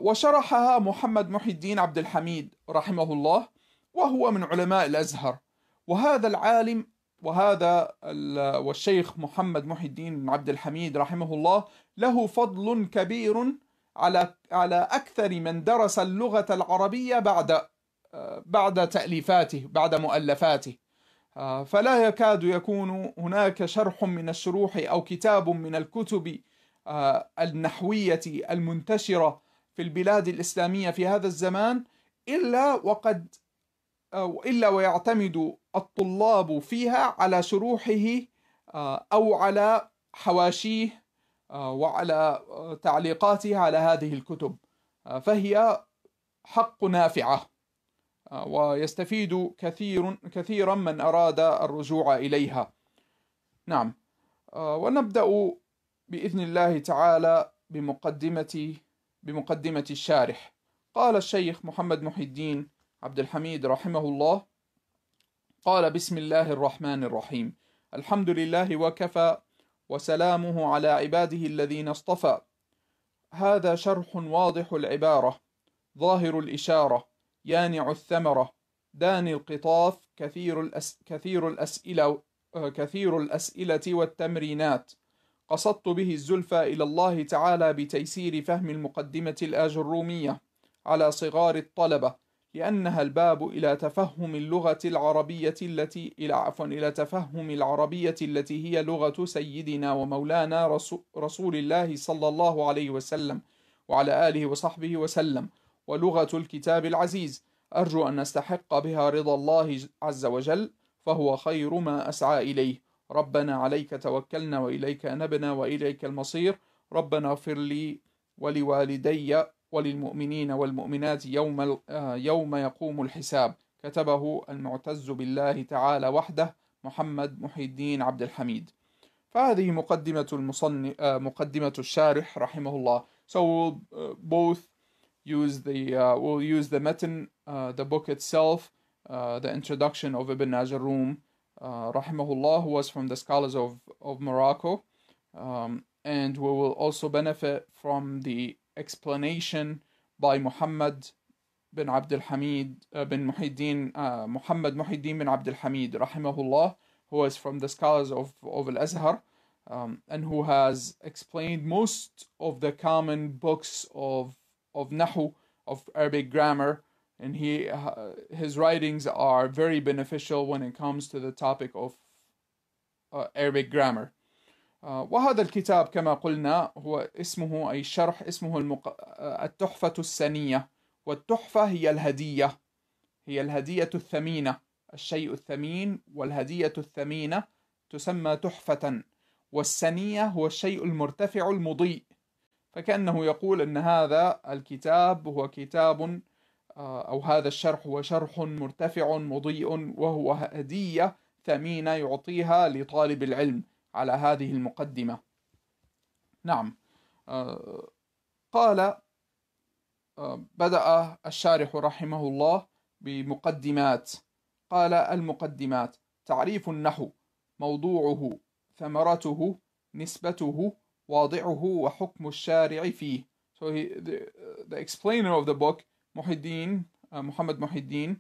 وشرحها 0.00 0.78
محمد 0.78 1.30
محي 1.30 1.50
الدين 1.50 1.78
عبد 1.78 1.98
الحميد 1.98 2.54
رحمه 2.70 3.12
الله 3.12 3.48
وهو 3.94 4.30
من 4.30 4.44
علماء 4.44 4.86
الأزهر. 4.86 5.38
وهذا 5.86 6.28
العالم 6.28 6.86
وهذا 7.22 7.92
والشيخ 8.58 9.18
محمد 9.18 9.66
محي 9.66 9.86
الدين 9.86 10.28
عبد 10.30 10.48
الحميد 10.48 10.96
رحمه 10.96 11.34
الله 11.34 11.64
له 11.96 12.26
فضل 12.26 12.86
كبير 12.92 13.44
على 13.96 14.34
على 14.52 14.88
أكثر 14.90 15.30
من 15.40 15.64
درس 15.64 15.98
اللغة 15.98 16.46
العربية 16.50 17.18
بعد 17.18 17.60
بعد 18.46 18.88
تأليفاته 18.88 19.68
بعد 19.70 19.94
مؤلفاته. 19.94 20.76
فلا 21.66 22.06
يكاد 22.06 22.42
يكون 22.44 23.12
هناك 23.18 23.64
شرح 23.64 24.04
من 24.04 24.28
الشروح 24.28 24.76
أو 24.76 25.02
كتاب 25.02 25.48
من 25.48 25.74
الكتب 25.74 26.38
النحوية 27.38 28.20
المنتشرة 28.26 29.42
في 29.74 29.82
البلاد 29.82 30.28
الإسلامية 30.28 30.90
في 30.90 31.06
هذا 31.06 31.26
الزمان 31.26 31.84
إلا 32.28 32.74
وقد 32.74 33.34
أو 34.14 34.42
إلا 34.42 34.68
ويعتمد 34.68 35.56
الطلاب 35.76 36.58
فيها 36.58 37.14
على 37.18 37.42
شروحه 37.42 38.20
أو 39.12 39.34
على 39.34 39.90
حواشيه 40.14 41.04
وعلى 41.50 42.42
تعليقاته 42.82 43.56
على 43.56 43.78
هذه 43.78 44.14
الكتب. 44.14 44.56
فهي 45.22 45.84
حق 46.44 46.84
نافعة 46.84 47.46
ويستفيد 48.46 49.54
كثير 49.58 50.14
كثيرا 50.14 50.74
من 50.74 51.00
أراد 51.00 51.40
الرجوع 51.40 52.16
إليها. 52.16 52.72
نعم. 53.66 53.94
ونبدأ 54.56 55.52
بإذن 56.08 56.40
الله 56.40 56.78
تعالى 56.78 57.52
بمقدمة 57.70 58.74
بمقدمة 59.22 59.84
الشارح. 59.90 60.54
قال 60.94 61.16
الشيخ 61.16 61.64
محمد 61.64 62.02
محي 62.02 62.22
الدين 62.22 62.70
عبد 63.02 63.18
الحميد 63.18 63.66
رحمه 63.66 64.00
الله 64.00 64.44
قال 65.64 65.92
بسم 65.92 66.18
الله 66.18 66.52
الرحمن 66.52 67.04
الرحيم. 67.04 67.56
الحمد 67.94 68.30
لله 68.30 68.76
وكفى 68.76 69.38
وسلامه 69.88 70.74
على 70.74 70.88
عباده 70.88 71.46
الذين 71.46 71.88
اصطفى. 71.88 72.40
هذا 73.34 73.74
شرح 73.74 74.16
واضح 74.16 74.72
العبارة 74.72 75.40
ظاهر 75.98 76.38
الإشارة 76.38 77.08
يانع 77.44 77.90
الثمرة 77.90 78.52
داني 78.94 79.34
القطاف 79.34 79.98
كثير, 80.16 80.60
الأس 80.60 80.98
كثير 81.06 81.48
الأسئلة 81.48 82.22
كثير 82.54 83.16
الأسئلة 83.16 83.80
والتمرينات. 83.88 84.92
قصدت 85.52 85.88
به 85.88 86.12
الزلفى 86.12 86.60
إلى 86.62 86.84
الله 86.84 87.22
تعالى 87.22 87.72
بتيسير 87.72 88.42
فهم 88.42 88.70
المقدمة 88.70 89.36
الآجرومية 89.42 90.40
على 90.86 91.12
صغار 91.12 91.56
الطلبة 91.56 92.14
لأنها 92.54 93.02
الباب 93.02 93.48
إلى 93.48 93.76
تفهم 93.76 94.34
اللغة 94.34 94.78
العربية 94.84 95.54
التي 95.62 96.14
إلى 96.18 96.32
عفوا 96.34 96.66
إلى 96.66 96.90
تفهم 96.90 97.50
العربية 97.50 98.14
التي 98.22 98.64
هي 98.64 98.82
لغة 98.82 99.24
سيدنا 99.24 99.92
ومولانا 99.92 100.78
رسول 101.16 101.56
الله 101.56 101.96
صلى 101.96 102.28
الله 102.28 102.68
عليه 102.68 102.90
وسلم 102.90 103.40
وعلى 103.88 104.28
آله 104.28 104.46
وصحبه 104.46 104.96
وسلم 104.96 105.48
ولغة 105.86 106.36
الكتاب 106.36 106.86
العزيز. 106.86 107.44
أرجو 107.76 108.08
أن 108.08 108.20
نستحق 108.20 108.78
بها 108.78 109.10
رضا 109.10 109.34
الله 109.34 109.80
عز 110.02 110.26
وجل 110.26 110.70
فهو 111.06 111.36
خير 111.36 111.74
ما 111.74 112.08
أسعى 112.08 112.50
إليه. 112.50 112.81
ربنا 113.12 113.54
عليك 113.56 114.02
توكلنا 114.02 114.58
وإليك 114.58 115.06
نبنا 115.06 115.52
وإليك 115.52 116.04
المصير. 116.04 116.58
ربنا 116.92 117.30
اغفر 117.30 117.58
لي 117.58 118.00
ولوالدي 118.38 119.44
وللمؤمنين 119.72 120.50
والمؤمنات 120.50 121.26
يوم 121.26 121.80
يوم 122.28 122.56
يقوم 122.56 123.02
الحساب. 123.02 123.54
كتبه 123.82 124.42
المعتز 124.48 125.10
بالله 125.10 125.62
تعالى 125.62 126.08
وحده 126.08 126.56
محمد 126.84 127.40
محي 127.40 127.64
الدين 127.64 128.02
عبد 128.02 128.22
الحميد. 128.22 128.70
فهذه 129.30 129.70
مقدمة 129.70 130.26
المصنف 130.32 131.00
مقدمة 131.00 131.72
الشارح 131.78 132.38
رحمه 132.38 132.70
الله. 132.76 133.04
So 133.26 133.44
we'll 133.44 133.80
uh, 133.96 134.14
both 134.18 134.68
use 135.24 135.62
the 135.62 135.96
uh, 135.96 136.18
we'll 136.18 136.42
use 136.42 136.68
the 136.68 136.80
matan 136.80 137.28
uh, 137.46 137.72
the 137.72 137.84
book 137.84 138.08
itself 138.08 138.70
uh, 139.08 139.38
the 139.38 139.50
introduction 139.52 140.14
of 140.14 140.30
Ibn 140.30 140.50
Ajarum 140.50 141.16
uh, 141.62 141.92
rahimahullah 141.92 142.62
who 142.64 142.70
was 142.70 142.88
from 142.90 143.06
the 143.06 143.16
scholars 143.16 143.54
of 143.54 143.78
of 144.00 144.20
Morocco. 144.20 144.84
Um, 145.34 145.84
and 146.04 146.36
we 146.36 146.48
will 146.48 146.72
also 146.72 147.08
benefit 147.08 147.68
from 147.80 148.22
the 148.22 148.56
explanation 148.76 149.80
by 150.18 150.38
Muhammad 150.38 151.10
bin 151.72 151.88
Abdul 151.88 152.20
Hamid 152.20 152.76
uh, 152.94 153.04
bin 153.04 153.32
Muhyiddin 153.32 153.96
uh, 153.96 154.26
Muhammad 154.26 154.74
Muhyiddin 154.74 155.18
bin 155.18 155.28
Abdul 155.28 155.54
Hamid 155.54 155.92
rahimahullah 155.92 156.74
who 157.10 157.16
was 157.18 157.36
from 157.36 157.60
the 157.60 157.68
scholars 157.68 158.10
of, 158.10 158.32
of 158.42 158.68
Al-Azhar 158.68 159.22
um, 159.70 160.02
and 160.08 160.24
who 160.24 160.42
has 160.42 160.96
explained 161.02 161.64
most 161.64 162.26
of 162.40 162.60
the 162.60 162.72
common 162.72 163.32
books 163.32 163.86
of 163.94 164.36
of 164.74 164.90
Nahu 164.90 165.34
of 165.66 165.84
Arabic 165.94 166.30
grammar 166.30 166.82
and 167.22 167.36
he 167.36 167.70
uh, 167.70 168.10
his 168.42 168.52
writings 168.58 169.06
are 169.06 169.46
very 169.62 169.80
beneficial 169.80 170.40
when 170.50 170.62
it 170.68 170.74
comes 170.82 171.02
to 171.08 171.18
the 171.20 171.32
topic 171.46 171.70
of 171.74 171.90
uh, 173.12 173.26
Arabic 173.34 173.70
grammar. 173.70 174.12
وهذا 174.84 175.42
الكتاب 175.42 175.88
كما 175.88 176.14
قلنا 176.14 176.72
هو 176.78 177.10
اسمه 177.16 177.70
أي 177.70 177.80
الشرح 177.80 178.22
اسمه 178.22 178.58
المق... 178.58 178.96
التحفة 179.20 179.92
السنية. 179.98 180.68
والتحفة 181.06 181.64
هي 181.64 181.90
الهدية. 181.90 182.60
هي 183.28 183.40
الهدية 183.40 183.90
الثمينة. 183.94 184.60
الشيء 184.94 185.32
الثمين 185.32 186.02
والهدية 186.14 186.72
الثمينة 186.78 187.44
تسمى 187.90 188.36
تحفة. 188.36 189.02
والسنية 189.52 190.26
هو 190.26 190.46
الشيء 190.46 190.84
المرتفع 190.84 191.50
المضيء. 191.50 192.04
فكأنه 192.72 193.24
يقول 193.24 193.60
أن 193.60 193.76
هذا 193.76 194.40
الكتاب 194.48 195.28
هو 195.28 195.48
كتاب 195.48 196.20
أو 196.76 197.20
هذا 197.20 197.48
الشرح 197.48 197.86
هو 197.86 198.02
شرح 198.02 198.38
مرتفع 198.38 199.16
مضيء 199.18 200.00
وهو 200.00 200.32
هدية 200.32 201.16
ثمينة 201.44 201.90
يعطيها 201.90 202.68
لطالب 202.68 203.22
العلم 203.22 203.64
على 203.94 204.12
هذه 204.12 204.52
المقدمة. 204.52 205.18
نعم. 206.44 206.76
قال 208.52 208.96
بدأ 210.54 211.16
الشارح 211.26 211.76
رحمه 211.76 212.20
الله 212.20 212.66
بمقدمات. 213.00 214.12
قال 214.70 214.94
المقدمات 214.94 215.96
تعريف 216.26 216.68
النحو 216.68 217.10
موضوعه 217.60 218.38
ثمرته 218.76 219.58
نسبته 219.94 220.72
واضعه 221.08 221.64
وحكم 221.64 222.28
الشارع 222.28 222.90
فيه. 222.90 223.32
So 223.54 223.70
he, 223.70 223.88
the, 223.94 224.32
the 224.66 224.76
explainer 224.76 225.32
of 225.34 225.46
the 225.46 225.54
book 225.54 225.84
Muhyiddin 226.14 226.84
uh, 227.12 227.22
Muhammad 227.22 227.58
Muhyiddin 227.58 228.16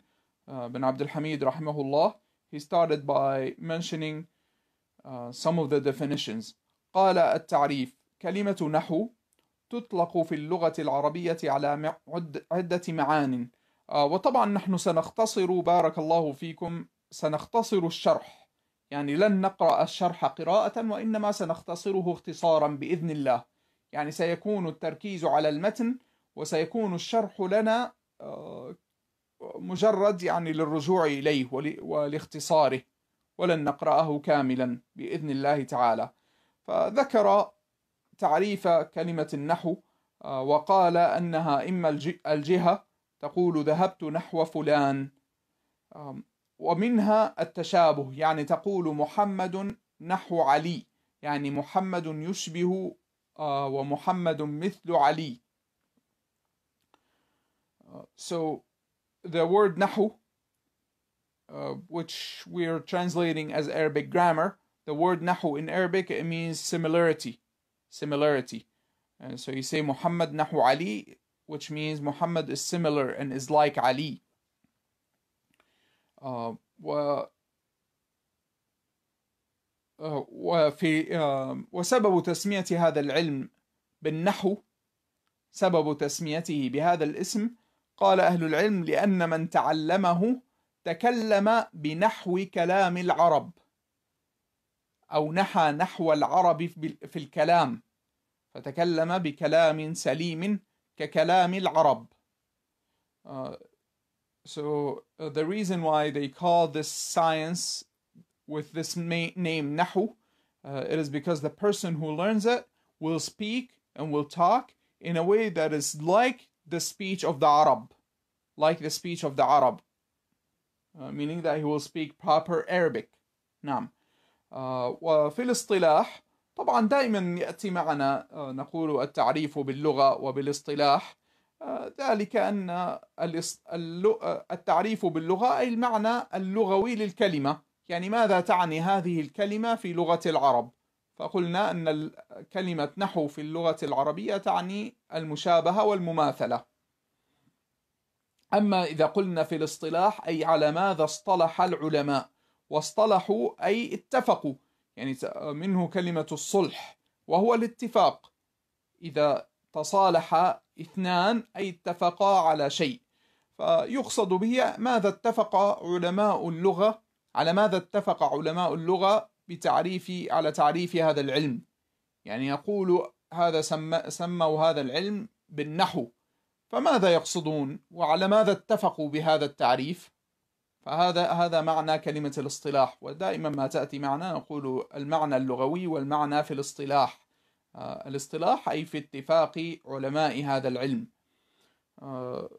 uh, 0.48 0.68
bin 0.68 0.84
Abdul 0.84 1.08
Hamid 1.08 1.42
rahimahullah. 1.42 2.14
He 2.50 2.58
started 2.58 3.06
by 3.06 3.54
mentioning 3.58 4.26
uh, 5.04 5.32
some 5.32 5.58
of 5.58 5.70
the 5.70 5.80
definitions. 5.80 6.54
قال 6.94 7.18
التعريف 7.18 7.96
كلمة 8.22 8.68
نحو 8.72 9.08
تطلق 9.70 10.18
في 10.18 10.34
اللغة 10.34 10.72
العربية 10.78 11.38
على 11.44 11.96
عدة 12.52 12.82
معان. 12.88 13.50
وطبعا 13.94 14.46
نحن 14.46 14.76
سنختصر 14.76 15.60
بارك 15.60 15.98
الله 15.98 16.32
فيكم 16.32 16.86
سنختصر 17.10 17.86
الشرح. 17.86 18.48
يعني 18.90 19.16
لن 19.16 19.40
نقرأ 19.40 19.82
الشرح 19.82 20.24
قراءة 20.24 20.90
وإنما 20.90 21.32
سنختصره 21.32 22.12
اختصارا 22.12 22.68
بإذن 22.68 23.10
الله. 23.10 23.44
يعني 23.92 24.10
سيكون 24.10 24.68
التركيز 24.68 25.24
على 25.24 25.48
المتن 25.48 25.98
وسيكون 26.36 26.94
الشرح 26.94 27.40
لنا 27.40 27.92
مجرد 29.42 30.22
يعني 30.22 30.52
للرجوع 30.52 31.04
إليه 31.06 31.48
ولإختصاره 31.82 32.82
ولن 33.38 33.64
نقرأه 33.64 34.18
كاملا 34.18 34.80
بإذن 34.96 35.30
الله 35.30 35.64
تعالى. 35.64 36.10
فذكر 36.62 37.50
تعريف 38.18 38.68
كلمة 38.68 39.28
النحو 39.34 39.76
وقال 40.24 40.96
أنها 40.96 41.68
إما 41.68 41.88
الجهة 42.26 42.86
تقول 43.20 43.64
ذهبت 43.64 44.04
نحو 44.04 44.44
فلان 44.44 45.10
ومنها 46.58 47.42
التشابه 47.42 48.12
يعني 48.18 48.44
تقول 48.44 48.94
محمد 48.94 49.76
نحو 50.00 50.42
علي 50.42 50.86
يعني 51.22 51.50
محمد 51.50 52.06
يشبه 52.06 52.96
ومحمد 53.40 54.42
مثل 54.42 54.92
علي. 54.92 55.42
so 58.15 58.63
the 59.23 59.45
word 59.45 59.77
nahu 59.77 60.13
uh, 61.53 61.73
which 61.87 62.43
we're 62.47 62.79
translating 62.79 63.53
as 63.53 63.67
Arabic 63.67 64.09
grammar 64.09 64.57
the 64.85 64.93
word 64.93 65.21
nahu 65.21 65.57
in 65.57 65.69
Arabic 65.69 66.11
it 66.11 66.25
means 66.25 66.59
similarity 66.59 67.39
similarity 67.89 68.67
and 69.19 69.39
so 69.39 69.51
you 69.51 69.63
say 69.63 69.81
Muhammad 69.81 70.31
nahu 70.33 70.63
Ali 70.63 71.17
which 71.47 71.71
means 71.71 72.01
Muhammad 72.01 72.49
is 72.49 72.61
similar 72.61 73.09
and 73.09 73.31
is 73.31 73.49
like 73.49 73.77
Ali. 73.77 74.21
Uh, 76.21 76.53
و 76.81 77.21
وفي 79.99 81.07
وسبب 81.71 82.23
تسمية 82.23 82.65
هذا 82.71 82.99
العلم 82.99 83.49
بالنحو 84.01 84.57
سبب 85.51 85.97
تسميته 85.97 86.69
بهذا 86.69 87.03
الاسم 87.03 87.49
قال 87.96 88.20
أهل 88.20 88.44
العلم 88.44 88.84
لأن 88.84 89.30
من 89.30 89.50
تعلمه 89.50 90.40
تكلم 90.84 91.64
بنحو 91.72 92.44
كلام 92.54 92.96
العرب 92.96 93.52
أو 95.12 95.32
نحى 95.32 95.72
نحو 95.72 96.12
العرب 96.12 96.66
في 97.06 97.16
الكلام 97.16 97.82
فتكلم 98.54 99.18
بكلام 99.18 99.94
سليم 99.94 100.60
ككلام 100.96 101.54
العرب 101.54 102.06
uh, 103.24 103.54
so 104.44 105.04
uh, 105.20 105.28
the 105.28 105.46
reason 105.46 105.82
why 105.82 106.10
they 106.10 106.28
call 106.28 106.66
this 106.68 106.88
science 106.88 107.84
with 108.46 108.72
this 108.72 108.96
name 108.96 109.76
nahu 109.76 110.14
uh, 110.64 110.84
it 110.88 110.98
is 110.98 111.08
because 111.08 111.40
the 111.40 111.50
person 111.50 111.94
who 111.94 112.10
learns 112.10 112.46
it 112.46 112.66
will 113.00 113.20
speak 113.20 113.70
and 113.96 114.12
will 114.12 114.24
talk 114.24 114.74
in 115.00 115.16
a 115.16 115.22
way 115.22 115.48
that 115.48 115.72
is 115.72 116.00
like 116.00 116.48
the 116.74 116.80
speech 116.90 117.22
of 117.30 117.34
the 117.42 117.50
Arab. 117.62 117.82
Like 118.64 118.78
the 118.86 118.92
speech 118.98 119.22
of 119.28 119.32
the 119.38 119.46
Arab. 119.58 119.76
Uh, 120.98 121.10
meaning 121.18 121.40
that 121.46 121.56
he 121.60 121.64
will 121.70 121.84
speak 121.90 122.08
proper 122.18 122.58
Arabic. 122.68 123.08
نعم 123.62 123.88
uh, 124.52 124.56
وفي 125.00 125.42
الاصطلاح 125.42 126.22
طبعا 126.56 126.88
دائما 126.88 127.40
يأتي 127.40 127.70
معنا 127.70 128.28
نقول 128.32 129.02
التعريف 129.02 129.58
باللغة 129.58 130.20
وبالاصطلاح 130.20 131.16
ذلك 132.00 132.36
أن 132.36 132.98
التعريف 134.52 135.06
باللغة 135.06 135.58
أي 135.58 135.68
المعنى 135.68 136.26
اللغوي 136.34 136.94
للكلمة. 136.94 137.60
يعني 137.88 138.08
ماذا 138.08 138.40
تعني 138.40 138.80
هذه 138.80 139.20
الكلمة 139.20 139.74
في 139.74 139.92
لغة 139.92 140.20
العرب؟ 140.26 140.70
فقلنا 141.22 141.70
أن 141.70 142.10
كلمة 142.52 142.92
نحو 142.96 143.26
في 143.26 143.40
اللغة 143.40 143.76
العربية 143.82 144.36
تعني 144.36 144.94
المشابهة 145.14 145.84
والمماثلة. 145.84 146.64
أما 148.54 148.84
إذا 148.84 149.06
قلنا 149.06 149.44
في 149.44 149.56
الاصطلاح 149.56 150.26
أي 150.26 150.44
على 150.44 150.72
ماذا 150.72 151.04
اصطلح 151.04 151.62
العلماء؟ 151.62 152.28
واصطلحوا 152.70 153.66
أي 153.66 153.94
اتفقوا. 153.94 154.54
يعني 154.96 155.16
منه 155.34 155.88
كلمة 155.88 156.26
الصلح 156.32 156.98
وهو 157.26 157.54
الاتفاق. 157.54 158.32
إذا 159.02 159.46
تصالح 159.72 160.58
اثنان 160.80 161.44
أي 161.56 161.68
اتفقا 161.68 162.40
على 162.40 162.70
شيء. 162.70 163.00
فيقصد 163.56 164.28
به 164.28 164.76
ماذا 164.78 165.08
اتفق 165.08 165.56
علماء 165.84 166.48
اللغة 166.48 167.02
على 167.34 167.52
ماذا 167.52 167.76
اتفق 167.76 168.22
علماء 168.22 168.74
اللغة 168.74 169.31
بتعريف 169.48 170.12
على 170.30 170.52
تعريف 170.52 170.96
هذا 170.96 171.20
العلم. 171.20 171.62
يعني 172.24 172.46
يقول 172.46 173.12
هذا 173.32 173.60
سمى 173.60 174.02
سموا 174.08 174.70
هذا 174.70 174.80
العلم 174.80 175.28
بالنحو. 175.48 176.08
فماذا 176.68 177.12
يقصدون؟ 177.12 177.80
وعلى 177.90 178.28
ماذا 178.28 178.52
اتفقوا 178.52 179.08
بهذا 179.08 179.44
التعريف؟ 179.44 180.12
فهذا 180.82 181.30
هذا 181.30 181.60
معنى 181.60 181.98
كلمة 181.98 182.34
الاصطلاح. 182.38 182.98
ودائما 183.00 183.48
ما 183.48 183.66
تأتي 183.66 183.98
معنا 183.98 184.32
نقول 184.32 184.86
المعنى 184.94 185.36
اللغوي 185.36 185.86
والمعنى 185.86 186.44
في 186.44 186.54
الاصطلاح. 186.54 187.22
آه، 187.74 188.08
الاصطلاح 188.08 188.68
أي 188.68 188.84
في 188.84 188.98
اتفاق 188.98 189.78
علماء 189.86 190.44
هذا 190.44 190.68
العلم. 190.68 191.06
آه، 192.02 192.50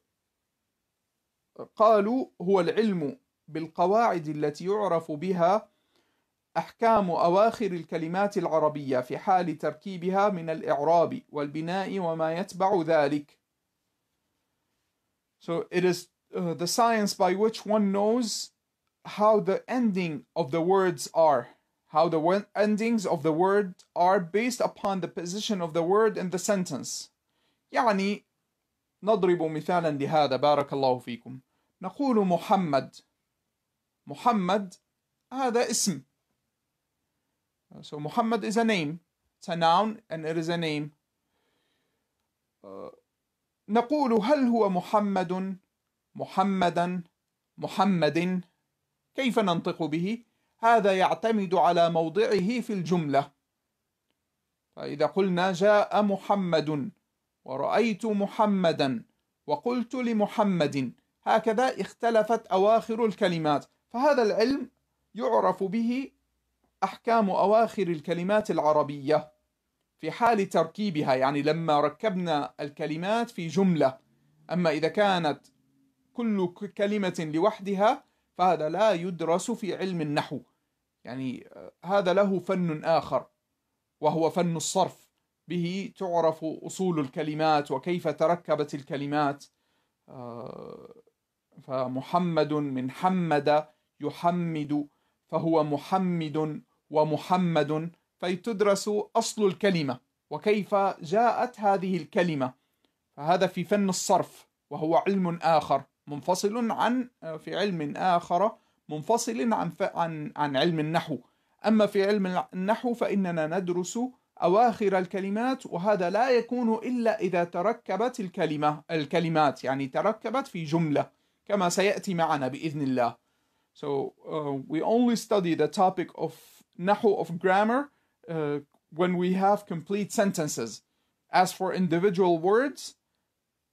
قالوا 1.76 2.28
هو 2.42 2.60
العلم 2.60 3.20
بالقواعد 3.48 4.28
التي 4.28 4.66
يعرف 4.66 5.12
بها 5.12 5.73
أحكام 6.58 7.10
أواخر 7.10 7.66
الكلمات 7.66 8.38
العربية 8.38 9.00
في 9.00 9.18
حال 9.18 9.58
تركيبها 9.58 10.30
من 10.30 10.50
الإعراب 10.50 11.22
والبناء 11.32 12.00
وما 12.00 12.34
يتبع 12.34 12.82
ذلك. 12.82 13.38
So 15.40 15.66
it 15.72 15.84
is 15.84 16.08
uh, 16.36 16.54
the 16.54 16.68
science 16.68 17.14
by 17.14 17.34
which 17.34 17.66
one 17.66 17.92
knows 17.92 18.52
how 19.06 19.40
the 19.40 19.64
ending 19.68 20.26
of 20.36 20.52
the 20.52 20.62
words 20.62 21.10
are, 21.14 21.50
how 21.88 22.08
the 22.08 22.46
endings 22.56 23.06
of 23.06 23.24
the 23.24 23.34
word 23.34 23.74
are 23.96 24.20
based 24.20 24.62
upon 24.62 25.02
the 25.02 25.08
position 25.08 25.62
of 25.62 25.74
the 25.74 25.84
word 25.84 26.18
in 26.18 26.30
the 26.30 26.40
sentence. 26.40 27.10
يعني 27.74 28.24
نضرب 29.04 29.42
مثالا 29.42 29.98
لهذا 29.98 30.36
بارك 30.36 30.74
الله 30.74 31.00
فيكم 31.00 31.40
نقول 31.82 32.28
محمد 32.28 32.96
محمد 34.08 34.76
هذا 35.34 35.70
اسم 35.70 36.02
so 37.82 38.00
Muhammad 38.00 38.44
is 38.44 38.58
a 38.58 38.64
name. 38.64 39.00
It's 39.40 39.48
a 39.50 39.56
noun 39.56 40.02
and 40.10 40.26
it 40.26 40.38
is 40.38 40.50
a 40.50 40.58
name. 40.58 40.94
Uh, 42.64 42.90
نقول 43.70 44.14
هل 44.22 44.48
هو 44.48 44.70
محمد 44.70 45.58
محمدا 46.16 47.04
محمد 47.58 48.42
كيف 49.16 49.40
ننطق 49.40 49.84
به؟ 49.84 50.24
هذا 50.60 50.98
يعتمد 50.98 51.56
على 51.56 51.90
موضعه 51.90 52.62
في 52.62 52.74
الجملة. 52.74 53.32
فإذا 54.76 55.06
قلنا 55.06 55.54
جاء 55.54 56.02
محمد 56.02 56.92
ورأيت 57.46 58.06
محمدا 58.06 59.04
وقلت 59.48 59.96
لمحمد 59.96 60.94
هكذا 61.24 61.82
اختلفت 61.82 62.48
أواخر 62.48 63.06
الكلمات. 63.06 63.66
فهذا 63.90 64.24
العلم 64.24 64.70
يعرف 65.16 65.64
به 65.64 66.12
أحكام 66.84 67.30
أواخر 67.30 67.88
الكلمات 67.88 68.52
العربية 68.52 69.32
في 70.00 70.12
حال 70.12 70.50
تركيبها 70.50 71.16
يعني 71.16 71.42
لما 71.42 71.80
ركبنا 71.80 72.54
الكلمات 72.60 73.30
في 73.30 73.48
جملة. 73.48 73.98
أما 74.52 74.70
إذا 74.70 74.88
كانت 74.88 75.40
كل 76.14 76.54
كلمة 76.78 77.32
لوحدها 77.34 78.04
فهذا 78.38 78.70
لا 78.70 78.94
يدرس 78.94 79.52
في 79.52 79.76
علم 79.76 80.02
النحو. 80.02 80.40
يعني 81.04 81.50
هذا 81.86 82.14
له 82.14 82.40
فن 82.40 82.84
آخر 82.84 83.26
وهو 84.02 84.30
فن 84.30 84.56
الصرف. 84.56 85.10
به 85.48 85.94
تعرف 85.98 86.44
أصول 86.44 87.00
الكلمات 87.00 87.72
وكيف 87.72 88.08
تركبت 88.08 88.74
الكلمات. 88.76 89.46
فمحمد 91.62 92.54
من 92.54 92.92
حمد 92.92 93.68
يحمد 94.00 94.88
فهو 95.28 95.64
محمد 95.64 96.64
ومحمد 96.90 97.92
فيتدرس 98.20 98.90
أصل 99.16 99.46
الكلمة 99.46 100.00
وكيف 100.30 100.76
جاءت 101.02 101.60
هذه 101.60 101.98
الكلمة 101.98 102.54
فهذا 103.18 103.48
في 103.48 103.64
فن 103.64 103.90
الصرف 103.90 104.48
وهو 104.70 104.96
علم 104.96 105.40
آخر 105.42 105.84
منفصل 106.08 106.72
عن 106.72 107.10
في 107.38 107.56
علم 107.56 107.98
آخر 107.98 108.52
منفصل 108.90 109.54
عن 109.54 109.72
عن 109.82 110.34
عن 110.36 110.58
علم 110.58 110.80
النحو 110.80 111.18
أما 111.66 111.86
في 111.86 112.04
علم 112.04 112.44
النحو 112.54 112.94
فإننا 112.94 113.48
ندرس 113.48 114.00
أواخر 114.44 114.98
الكلمات 114.98 115.66
وهذا 115.66 116.10
لا 116.10 116.30
يكون 116.30 116.74
إلا 116.74 117.20
إذا 117.20 117.44
تركبت 117.44 118.20
الكلمة 118.20 118.82
الكلمات 118.92 119.64
يعني 119.64 119.88
تركبت 119.88 120.48
في 120.48 120.64
جملة 120.64 121.10
كما 121.46 121.70
سيأتي 121.70 122.14
معنا 122.14 122.48
بإذن 122.48 122.82
الله. 122.82 123.16
So 123.74 124.14
uh, 124.28 124.52
we 124.68 124.82
only 124.82 125.16
study 125.16 125.56
the 125.56 125.68
topic 125.68 126.10
of 126.16 126.34
nahu 126.80 127.20
of 127.20 127.40
grammar 127.40 127.90
uh, 128.30 128.60
when 128.94 129.18
we 129.18 129.34
have 129.34 129.66
complete 129.66 130.12
sentences. 130.12 130.82
As 131.32 131.52
for 131.52 131.74
individual 131.74 132.38
words 132.38 132.96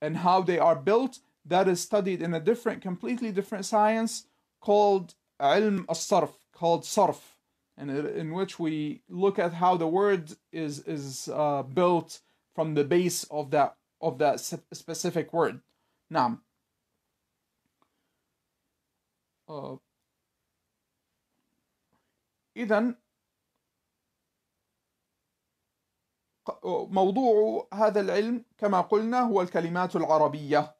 and 0.00 0.18
how 0.18 0.40
they 0.40 0.58
are 0.58 0.76
built, 0.76 1.18
that 1.44 1.68
is 1.68 1.80
studied 1.80 2.22
in 2.22 2.32
a 2.32 2.40
different, 2.40 2.80
completely 2.80 3.32
different 3.32 3.66
science 3.66 4.26
called 4.60 5.14
ilm 5.40 5.84
al-sarf, 5.88 6.32
called 6.52 6.84
sarf, 6.84 7.20
and 7.76 7.90
in 7.90 8.32
which 8.32 8.58
we 8.58 9.02
look 9.08 9.38
at 9.38 9.54
how 9.54 9.76
the 9.76 9.86
word 9.86 10.32
is 10.52 10.80
is 10.80 11.28
uh, 11.32 11.62
built 11.62 12.20
from 12.54 12.74
the 12.74 12.84
base 12.84 13.24
of 13.30 13.50
that 13.50 13.76
of 14.00 14.18
that 14.18 14.40
specific 14.72 15.32
word. 15.32 15.60
Nam. 16.10 16.42
Uh, 19.48 19.76
إذا 22.56 22.94
موضوع 26.66 27.68
هذا 27.74 28.00
العلم 28.00 28.44
كما 28.58 28.80
قلنا 28.80 29.20
هو 29.20 29.42
الكلمات 29.42 29.96
العربية 29.96 30.76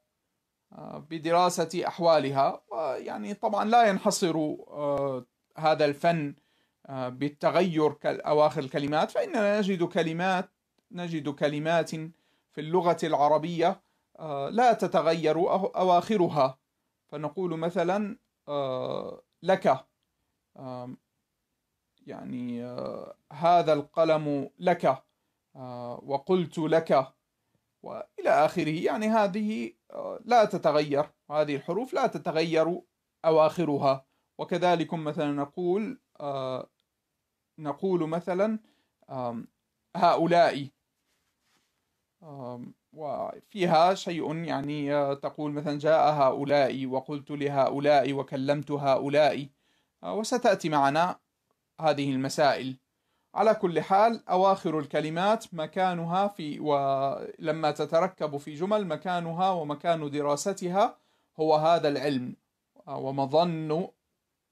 بدراسة 0.81 1.83
أحوالها 1.87 2.63
يعني 2.97 3.35
طبعا 3.35 3.65
لا 3.65 3.89
ينحصر 3.89 4.37
آه، 4.37 5.27
هذا 5.57 5.85
الفن 5.85 6.35
آه، 6.87 7.09
بالتغير 7.09 7.97
أواخر 8.05 8.61
الكلمات 8.61 9.11
فإننا 9.11 9.59
نجد 9.59 9.85
كلمات 9.85 10.51
نجد 10.93 11.29
كلمات 11.29 11.91
في 12.51 12.59
اللغة 12.59 12.97
العربية 13.05 13.83
لا 14.51 14.73
تتغير 14.73 15.37
أواخرها. 15.77 16.59
فنقول 17.09 17.59
مثلا 17.59 18.19
لك 19.43 19.87
يعني 22.07 22.65
هذا 23.33 23.73
القلم 23.73 24.51
لك 24.59 25.03
وقلت 26.03 26.59
لك 26.59 27.13
وإلى 27.83 28.31
آخره. 28.31 28.85
يعني 28.85 29.09
هذه 29.09 29.73
لا 30.25 30.45
تتغير. 30.45 31.11
هذه 31.31 31.57
الحروف 31.57 31.95
لا 31.95 32.07
تتغير 32.07 32.81
أواخرها. 33.25 34.07
وكذلك 34.39 34.95
مثلا 34.95 35.33
نقول 35.33 36.01
نقول 37.59 38.09
مثلا 38.09 38.59
هؤلاء. 39.97 40.69
وفيها 42.93 43.95
شيء 43.95 44.35
يعني 44.35 45.15
تقول 45.17 45.53
مثلا 45.53 45.79
جاء 45.79 46.13
هؤلاء 46.13 46.87
وقلت 46.87 47.31
لهؤلاء 47.31 48.13
وكلمت 48.13 48.71
هؤلاء 48.71 49.49
وستأتي 50.03 50.69
معنا. 50.69 51.21
هذه 51.81 52.11
المسائل. 52.13 52.77
على 53.35 53.55
كل 53.55 53.81
حال 53.81 54.29
أواخر 54.29 54.79
الكلمات 54.79 55.55
مكانها 55.55 56.29
في 56.29 56.61
ولما 56.61 57.71
تتركب 57.71 58.37
في 58.37 58.55
جمل 58.55 58.87
مكانها 58.87 59.51
ومكان 59.51 60.11
دراستها 60.11 60.99
هو 61.41 61.55
هذا 61.55 61.89
العلم. 61.89 62.37
ومظن 62.87 63.89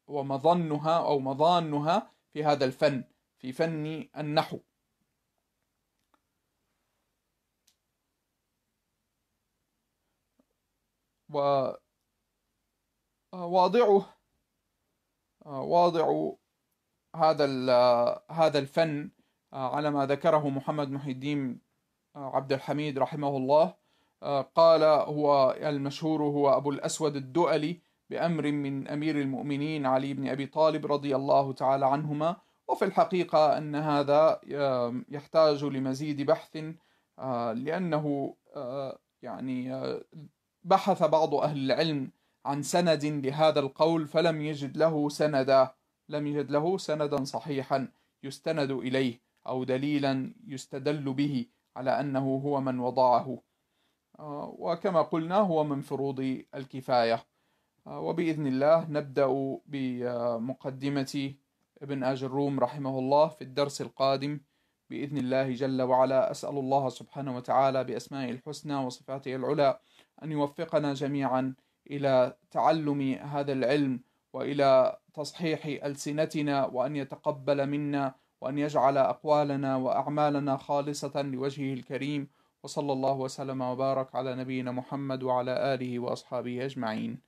ومظنها 0.06 0.98
أو 0.98 1.18
مظانها 1.18 2.10
في 2.32 2.44
هذا 2.44 2.64
الفن 2.64 3.04
في 3.38 3.52
فن 3.52 4.08
النحو. 4.16 4.58
و 11.30 11.38
واضعه 13.32 14.18
واضع 15.46 16.32
هذا 17.24 17.46
هذا 18.30 18.58
الفن 18.58 19.10
على 19.52 19.90
ما 19.90 20.06
ذكره 20.06 20.48
محمد 20.48 20.90
محي 20.90 21.10
الدين 21.10 21.60
عبد 22.16 22.52
الحميد 22.52 22.98
رحمه 22.98 23.36
الله 23.36 23.74
قال 24.54 24.82
هو 24.82 25.56
المشهور 25.62 26.22
هو 26.22 26.56
أبو 26.56 26.70
الأسود 26.70 27.16
الدؤلي 27.16 27.80
بأمر 28.10 28.52
من 28.52 28.88
أمير 28.88 29.20
المؤمنين 29.20 29.86
علي 29.86 30.14
بن 30.14 30.28
أبي 30.28 30.46
طالب 30.46 30.92
رضي 30.92 31.16
الله 31.16 31.52
تعالى 31.52 31.86
عنهما. 31.86 32.36
وفي 32.68 32.84
الحقيقة 32.84 33.58
أن 33.58 33.74
هذا 33.74 34.40
يحتاج 35.08 35.64
لمزيد 35.64 36.22
بحث 36.22 36.56
لأنه 37.54 38.34
يعني 39.22 39.88
بحث 40.64 41.02
بعض 41.02 41.34
أهل 41.34 41.70
العلم 41.70 42.10
عن 42.46 42.62
سند 42.62 43.04
لهذا 43.04 43.60
القول 43.60 44.06
فلم 44.06 44.40
يجد 44.40 44.76
له 44.76 45.08
سندا. 45.08 45.74
لم 46.08 46.26
يجد 46.26 46.50
له 46.50 46.78
سندا 46.78 47.24
صحيحا 47.24 47.88
يستند 48.22 48.70
إليه 48.70 49.20
أو 49.46 49.64
دليلا 49.64 50.32
يستدل 50.46 51.12
به 51.12 51.46
على 51.76 52.00
أنه 52.00 52.42
هو 52.44 52.60
من 52.60 52.80
وضعه. 52.80 53.42
وكما 54.58 55.02
قلنا 55.02 55.36
هو 55.36 55.64
من 55.64 55.80
فروض 55.80 56.42
الكفاية. 56.54 57.24
وبإذن 57.86 58.46
الله 58.46 58.86
نبدأ 58.90 59.58
بمقدمة 59.66 61.34
ابن 61.82 62.04
آج 62.04 62.24
الروم 62.24 62.60
رحمه 62.60 62.98
الله 62.98 63.28
في 63.28 63.42
الدرس 63.42 63.80
القادم 63.80 64.40
بإذن 64.90 65.18
الله 65.18 65.52
جل 65.52 65.82
وعلا. 65.82 66.30
أسأل 66.30 66.58
الله 66.58 66.88
سبحانه 66.88 67.36
وتعالى 67.36 67.84
بأسمائه 67.84 68.30
الحسنى 68.30 68.76
وصفاته 68.76 69.36
العلى 69.36 69.78
أن 70.22 70.32
يوفقنا 70.32 70.94
جميعا 70.94 71.54
إلى 71.90 72.36
تعلم 72.50 73.12
هذا 73.12 73.52
العلم 73.52 74.00
وإلى 74.32 74.98
تصحيح 75.14 75.84
ألسنتنا 75.84 76.66
وأن 76.66 76.96
يتقبل 76.96 77.66
منا 77.66 78.14
وأن 78.40 78.58
يجعل 78.58 78.96
أقوالنا 78.98 79.76
وأعمالنا 79.76 80.56
خالصة 80.56 81.22
لوجهه 81.22 81.74
الكريم. 81.74 82.28
وصلى 82.62 82.92
الله 82.92 83.12
وسلم 83.12 83.60
وبارك 83.60 84.14
على 84.14 84.36
نبينا 84.36 84.72
محمد 84.72 85.22
وعلى 85.22 85.74
آله 85.74 85.98
وأصحابه 85.98 86.64
أجمعين. 86.64 87.18